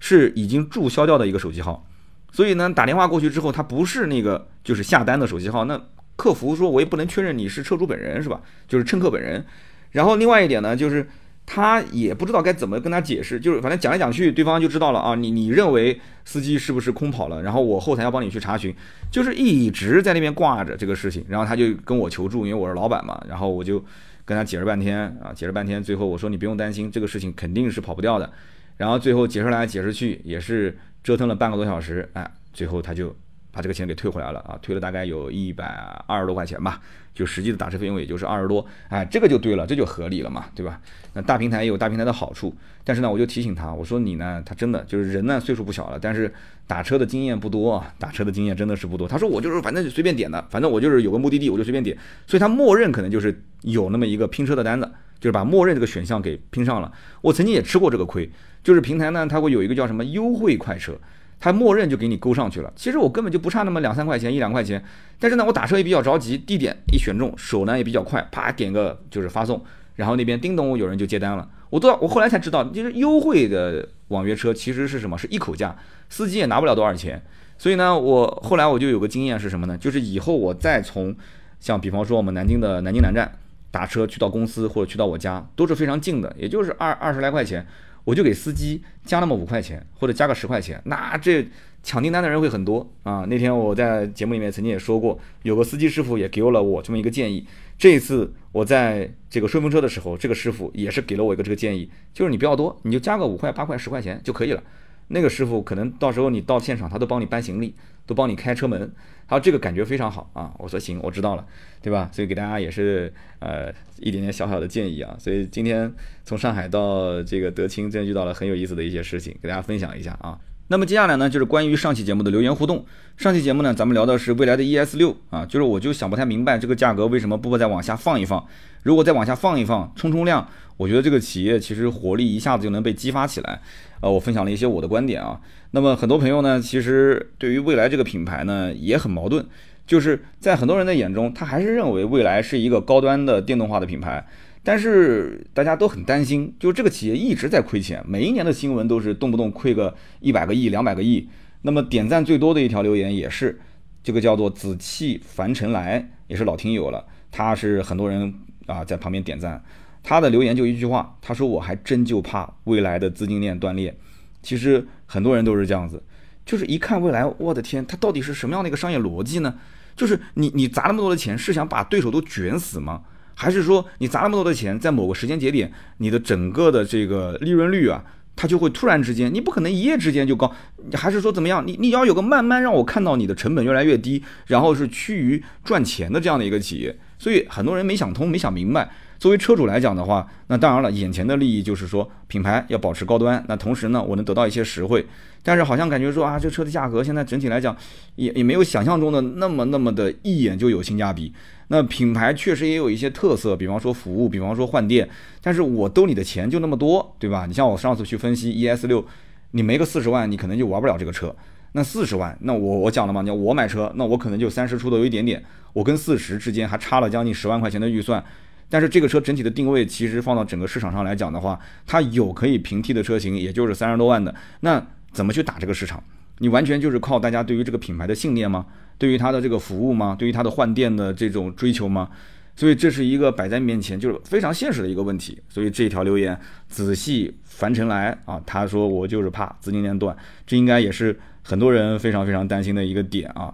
[0.01, 1.87] 是已经注销掉的一个手机号，
[2.33, 5.81] 所以呢，打电话过去之后，他不是那个就是下单的手机号，那
[6.17, 8.41] 客服说我也不能确认你是车主本人是吧？
[8.67, 9.45] 就是乘客本人。
[9.91, 11.07] 然后另外一点呢，就是。
[11.49, 15.15] 他也不知道该怎么跟他解释，就是反正讲来讲去，对方就知道了啊。
[15.15, 17.41] 你你认为司机是不是空跑了？
[17.41, 18.75] 然后我后台要帮你去查询，
[19.09, 21.25] 就是一直在那边挂着这个事情。
[21.29, 23.19] 然后他就跟我求助，因为我是老板嘛。
[23.29, 23.83] 然后我就
[24.25, 28.29] 跟他解释半天啊，解释半天，最后我说你不用担心，这个事情肯定是跑不掉的。
[28.75, 33.15] 然后最后解释来解释去，也是折腾了半个多小时，哎，最后他就。
[33.51, 35.65] 把这个钱给退回来了啊，退了大概有一百
[36.07, 36.79] 二十多块钱吧，
[37.13, 40.79] 就实际的打车费用也就是二十多，哎，这个就对了，这就合理了嘛，对吧？
[41.13, 46.31] 那大平台也有大平台的好处，但是呢，我就提醒他，我说你呢，他真的就是人呢，岁数不小了，但是
[46.67, 49.07] 打车的经验不多啊，打车的经验真的是不多。
[49.07, 56.91] 他说我就是反正随便点的，反正我就是有个目的地我就随便点，所以他默认可能就是有那么一个拼车的单子，就是把默认这个选项给拼上了。
[57.21, 58.29] 我曾经也吃过这个亏，
[58.63, 60.93] 就是平台呢，它会有一个叫什么优惠快车。
[61.39, 64.83] 它默认就给你勾上去了，其实我根本就不差那么两三块钱一两块钱，
[65.19, 69.63] 但是呢，我打车也比较着急，地点一选中，手呢也比较快，啪点个就是发送，
[69.95, 71.47] 然后那边叮咚有人就接单了。
[71.69, 75.17] 我都我后来才知道，就是优惠的网约车其实是什么？
[75.17, 75.75] 是一口价，
[76.09, 77.21] 司机也拿不了多少钱。
[77.57, 79.77] 所以呢，我后来我就有个经验是什么呢？
[79.77, 81.15] 就是以后我再从
[81.59, 83.31] 像比方说我们南京的南京南站
[83.69, 87.67] 打车去到公司或者去到我家都是非常近的，也就是二二十来块钱。
[88.07, 91.45] 我就给司机加那么五块钱，或者加个十块钱，那这
[91.83, 93.25] 抢订单的人会很多啊。
[93.27, 97.45] 那天我在节目里面曾经也说过，有个司机师傅也给了我这么一个建议。
[97.77, 104.63] 这一次我在这个顺风车的时候，这个师傅也是给了我一个这个建议，就是你不要多，你就加个五块、八块、十块钱就可以了。
[105.09, 107.73] 那个师傅可能到时候你到现场，他都帮你搬行李，
[108.05, 108.91] 都帮你开车门，
[109.27, 110.51] 他说这个感觉非常好啊。
[110.57, 111.45] 我说行，我知道了，
[111.81, 112.09] 对吧？
[112.11, 115.15] 所以给大家也是呃一点点小小的建议啊。
[115.17, 115.91] 所以今天
[116.23, 120.37] 从上海到这个德清，真的遇到了很有意思的一些事情，给大家分享一下啊。
[120.69, 122.85] 那么接下来呢，就是关于上期节目的留言互动。
[123.15, 128.45] 上期节目呢，咱们聊的是未来的 ES 六啊，就是我就想不太明白这个价格为什么不再往下放一放？
[128.83, 130.45] 如果再往下放一放，冲冲量，
[130.75, 133.61] 我觉得这个企业其实活力一下子就能被激发起来。
[134.01, 135.39] 呃，我分享了一些我的观点啊。
[135.71, 139.45] 那么很多朋友呢，其实对于未来这个品牌呢也很矛盾，
[139.85, 144.25] 就是在很多人的眼中，他还是认为未来是一个高端的电动化的品牌。
[144.63, 151.29] 但是大家都很担心，就这个企业一直在亏钱，每一年的新闻都是动不动亏个一百个亿、两百个亿。
[151.61, 153.59] 那么点赞最多的一条留言也是
[154.03, 158.33] 这个叫做“紫气凡尘来”，也是老听友了，他是很多人
[158.65, 159.63] 啊在旁边点赞。
[160.09, 163.93] 他的留言就一句话，他说：“我还真就怕未来的资金链断裂。”
[164.41, 166.01] 其实很多人都是这样子，
[166.45, 169.55] 就是一看未来，我的天，他到底是什么样的一个商业逻辑呢？
[169.97, 173.01] 就是你你砸那么多的钱，是想把对手都卷死吗？
[173.35, 178.05] 还是说你砸那么多的钱，在某个时间节点，你的整个的这个利润率啊，
[178.37, 180.55] 它就会突然之间，你不可能一夜之间就高。
[180.93, 181.67] 还是说怎么样？
[181.67, 186.97] 你你要有个慢慢让我看到你的成本越来越低，然后是趋于赚钱的这样的一个企业。
[187.19, 188.89] 所以很多人没想通，没想明白。
[189.19, 195.05] 作为车主来讲的话，那当然了，眼前的利益就是说品牌要保持高端，那同时呢，我能得到一些实惠。
[195.43, 197.75] 但是好像感觉说啊，这车的价格现在整体来讲，
[198.15, 201.33] 也也没有想象中的那么那么的一眼就有性价比。
[201.69, 205.07] 那品牌确实也有一些特色，比方说服务，比方说换电。
[205.41, 207.45] 但是我兜里的钱就那么多，对吧？
[207.45, 209.05] 你像我上次去分析 ES 六，
[209.51, 211.33] 你没个四十万，你可能就玩不了这个车。
[211.73, 215.43] 那四十万，那我我讲了嘛，你要我买车，那我可能就三十出头一点点，
[215.73, 218.23] 我跟四十之间还差了将近十万块钱的预算。
[218.69, 224.33] 但是这个车整体的定位，其实放到整个市场上来讲的话，它有可以平替的车型，也就是三十多万的。
[224.59, 226.03] 那怎么去打这个市场？
[226.39, 228.65] 你完全就是靠大家对于这个品牌的信念吗？
[228.97, 230.15] 对于它的这个服务吗？
[230.19, 232.09] 对于它的换电的这种追求吗？
[232.55, 235.39] 所以这是一个摆在面前就是非常现实的一个问题。
[235.47, 236.37] 所以这条留言
[236.67, 240.15] 仔细凡尘来啊，他说我就是怕资金链断，
[240.45, 243.53] 这应该也是很多人非常非常担心的一个点啊。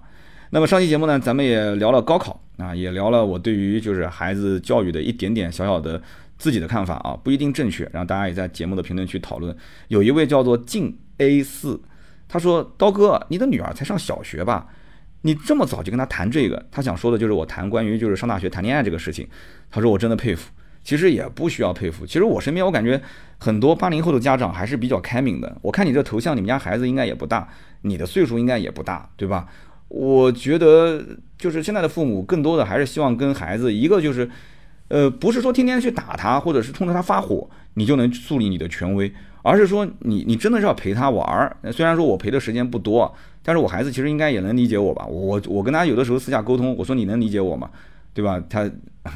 [0.53, 5.99] 那么上期节目呢，咱们也聊了高考啊，也聊了我对于就是孩子教育的一点点小小的
[6.37, 9.57] 自己的看法啊，不一定正确，然后大家也在节目的评论区讨论。
[9.87, 11.81] 有一位叫做静 A 四，
[12.29, 14.67] 他说刀哥，你的女儿才上小学吧？
[15.23, 19.27] 你这么早就跟他谈这个，他想说的就是我谈关于就是上大学谈恋爱这个事情。
[19.71, 20.51] 他说我真的佩服，
[20.83, 22.05] 其实也不需要佩服。
[22.05, 23.01] 其实我身边我感觉
[23.39, 25.57] 很多八零后的家长还是比较开明的。
[25.63, 27.49] 我看你这头像，你们家孩子应该也不大，
[27.81, 29.47] 你的岁数应该也不大，对吧？
[29.87, 31.03] 我觉得
[31.37, 34.29] 就是现在的父母更多的还是希望跟孩子一个就是，
[34.87, 39.11] 呃，不是说天天去打他，或者是冲着他发火，你就能树立你的权威，
[39.41, 41.55] 而是说你你真的是要陪他玩儿。
[41.71, 43.13] 虽然说我陪的时间不多。
[43.45, 47.69] 但是我孩子其实应该也能理解我吧，我我跟他有的时候私下沟通，我说你能理解我吗？
[48.13, 48.41] 对吧？
[48.49, 48.63] 他，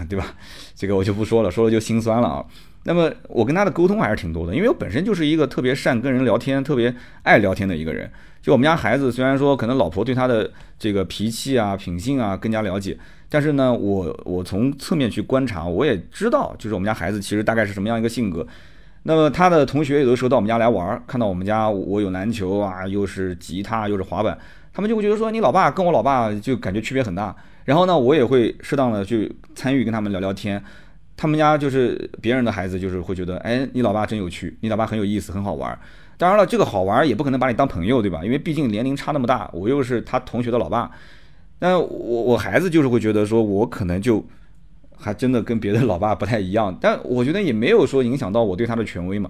[0.09, 0.35] 对吧？
[0.75, 2.45] 这个我就不说了，说了就心酸了啊。
[2.83, 6.93] 那么我跟他的沟通还是挺多的，因为我本身就是一个特别善跟人聊天、特别
[7.23, 8.11] 爱聊天的一个人。
[8.47, 18.47] 就我们家孩子，虽然说可能老婆对他的这个脾气啊、品性啊更加了解，但是呢，我我从侧面去观察，我也知道，就是我们家孩子其实大概是什么样一个性格。
[19.03, 24.37] 那么他的同学有的时候到我们家来玩，看到我们家我有篮球啊，又是吉他，又是滑板，
[24.71, 27.35] 他们就会觉得说你老爸跟我老爸就感觉区别很大。
[27.65, 30.63] 然后呢，我也会适当的去参与跟他们聊聊天。
[31.17, 35.77] 他们家就是别人的孩子，就是会觉得，哎，你老爸真有趣，你老爸很有意思，很好玩。
[36.17, 38.23] 当然了，这个好玩也不可能把你当朋友，对吧？
[38.23, 40.91] 因为毕竟年龄差那么大，我又是他同学的老爸。
[41.59, 44.25] 那我我孩子就是会觉得说，我可能就。
[44.99, 49.29] 还真的跟别的老爸不太一样，但我觉得也没有说影响到我对他的权威嘛。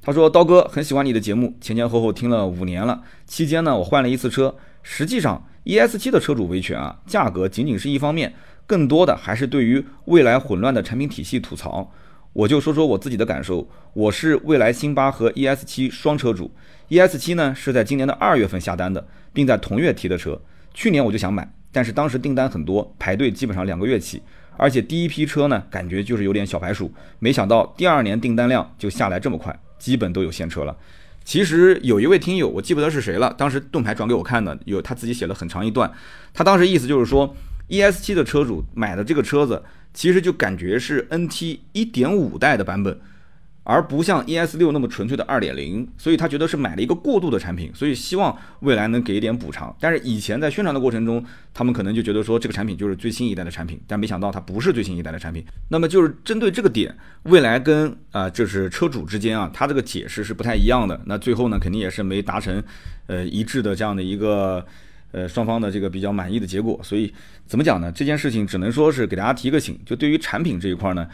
[0.03, 3.03] 他说：刀哥很喜欢你的节目，前前后后听了五年了。
[3.27, 4.55] 期间呢，我换了一次车。
[4.81, 8.33] 实际上，ES7 的车主维权啊，价格仅仅是一方面，
[8.65, 11.91] 更多的还是对于未来混乱的产品体系吐槽。
[12.33, 13.69] 我就说说我自己的感受。
[13.93, 16.49] 我是蔚来星八和 ES 七双车主
[16.87, 20.41] ，ES 七呢是在今年的二月份下单的，并在同月提的车。
[20.73, 24.23] 去年我就想买，但是当时订单很多，排队基本上两个月起，
[24.57, 26.91] 而且第一批车呢感觉就是有点小白鼠。
[27.19, 30.77] 没想到第二年订单量就下来这么快，基本都有现车了。
[31.25, 35.91] 其实有一位听友，我记不得是谁了，当时盾牌转给我看的，有他自己写了很长一段，
[36.33, 37.35] 他当时意思就是说
[37.69, 39.63] ，ES 七的车主买的这个车子。
[39.93, 42.97] 其实就感觉是 NT 一点五代的版本，
[43.63, 49.75] 而不像 ES 六那么纯粹的二点零，所以他觉得是买了一个过渡的产品，所以希望未来能给一点补偿。
[49.79, 55.45] 但是以前在宣传的过程中，他们可能就觉得说这个产品就是最新一代的产品，但没想到它不是最新一代的产品。
[55.69, 60.99] 那么就是针对这个点，未来跟啊就是车主之间啊，他这个解释是不太一样的。
[61.05, 62.63] 那最后呢，肯定也是没达成
[63.07, 64.65] 呃一致的这样的一个。
[65.13, 67.13] 呃，双方的这个比较满意的结果，所以
[67.45, 67.91] 怎么讲呢？
[67.91, 71.05] 这件事情只能说是给大家提个醒，就对于产品这一块呢，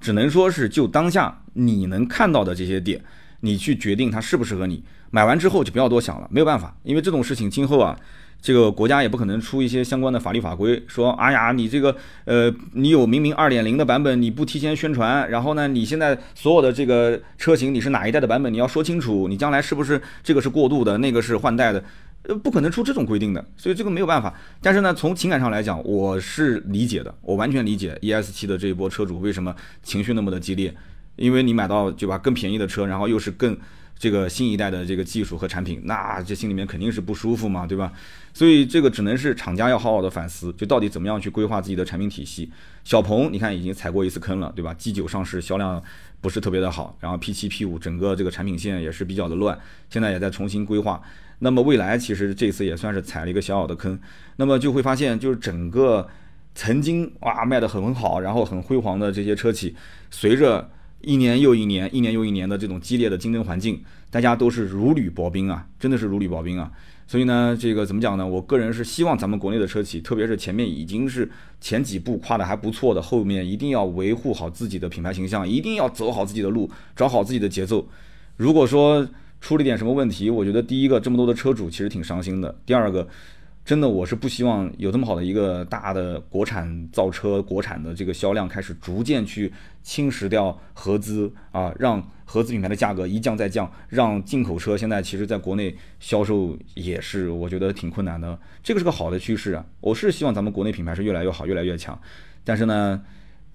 [0.00, 3.02] 只能说是就当下你能看到的这些点，
[3.40, 4.82] 你去决定它适不适合你。
[5.10, 7.96] 买完之后就不要多想了，没有办法，因为这种事情今后啊，
[8.42, 21.82] 这个国家也不可能出一些相关的法律法规，说，哎呀，你这个呃，你有明明二点零的版本，你不提前宣传，然后呢，你现在所有的这个车型你是哪一代的版本，你要说清楚，你将来是不是这个是过渡的，那个是换代的。
[22.28, 24.34] 呃，不可能出这种规定的，所以这个没有办法。
[24.60, 30.74] 但是呢，从情感上来讲，我是理解的，我完全理解 ES 七的这一波车主为什么情绪那么的激烈，
[31.14, 33.56] 因为你买到对吧更便宜的车，然后又是更
[33.98, 37.92] 这个新一代的这个技术和产品，那这心里面肯定是不舒服嘛，对吧？
[38.34, 42.50] 所以这个只能是厂家要好好的反思，就到底怎么样去规划自己的产品体系。
[42.84, 45.82] 小鹏你看已经踩过一次坑了，对吧？G 九上市销量
[46.20, 49.58] 不是特别的好，然后 P 七 P 五整个这个产品线也是比较的乱，
[49.88, 51.00] 现在也在重新规划。
[51.40, 53.98] 那么未来其实这次也算是踩了一个小小的坑，
[54.36, 56.08] 那么就会发现，就是整个
[56.54, 59.74] 曾经哇卖的很好，然后很辉煌的这些车企，
[60.10, 60.70] 随着
[61.02, 66.72] 一年又一年、一年又一年的这种激烈的竞争环境，大家都是如履薄冰啊，真的是如履薄冰啊。
[67.08, 68.26] 所以呢，这个怎么讲呢？
[68.26, 71.30] 我个人是希望咱们国内的车企，特别是前面已经是
[71.60, 77.86] 前几步跨的还不错的，后面一定要维护好自己的品牌形象，一定要走好自己的路，找好自己的节奏。
[78.36, 79.06] 如果说，
[79.40, 80.28] 出了点什么问题？
[80.30, 82.54] 我觉得第一个，这么多的车主其实挺伤心的。
[82.64, 83.06] 第二个，
[83.64, 98.38] 真的我是不希望有这么好的一个大的国产造车，国产的这个销量开始逐渐去侵蚀掉合资啊，让合资品牌的价格一降再降，让进口车现在其实在国内销售也是我觉得挺困难的。
[98.62, 102.00] 这个是个好的趋势啊，我是希望咱们国内品牌是越来越好，越来越强。
[102.42, 103.02] 但是呢。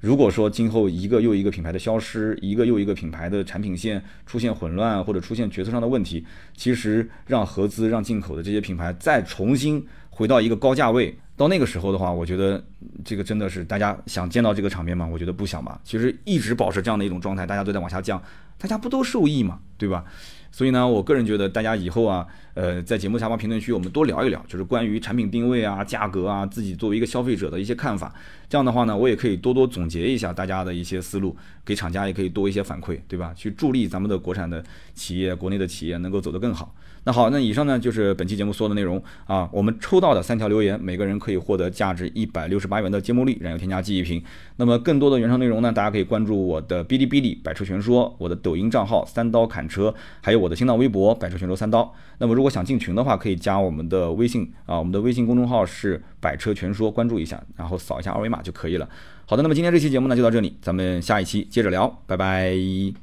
[0.02, 6.26] 如果说今后一个又一个品牌的消失，一个又一个品牌的产品线出现混乱或者出现决策上的问题，
[6.58, 12.64] 其实让合资、让进口的这些品牌再重新回到一个高价位，到那个时候的话，我觉得
[13.06, 15.08] 这个真的是大家想见到这个场面吗？
[15.08, 15.80] 我觉得不想吧。
[15.84, 18.20] 其实一直保持这样的一种状态，大家都在往下降，
[18.58, 20.04] 大家不都受益嘛，对吧？
[20.52, 28.14] 所以呢，我个人觉得大家以后啊，呃，在节目下方评论区我们多聊一聊，就是关于产品定位啊、价格啊，自己作为一个消费者的一些看法。
[28.49, 33.34] 这样的话呢，我也可以多多总结一下大家的一些思路，给厂家也可以多一些反馈，对吧？
[33.34, 34.62] 去助力咱们的国产的
[34.93, 36.76] 企业、国内的企业能够走得更好。
[37.04, 39.49] 那好，那以上呢就是本期节目所有的内容啊。
[39.52, 44.22] 我们抽到的三条留言，每个人可以获得价值一百六十八元的芥末绿燃油添加剂一瓶。
[44.58, 51.91] 那么更多的原创内容呢，大家可以关注我的哔哩哔哩百车全说，我的抖音账号三刀砍车，还有我的新浪微博百车全说三刀。
[52.20, 58.88] 那么如果想进群的话，可以加我们的微信啊，我们的微信公众号是百车全说，关注一下，然后扫一下二维码就可以了。
[59.26, 62.93] 好的，那么今天这期节目呢就到这里，咱们下一期接着聊，拜拜。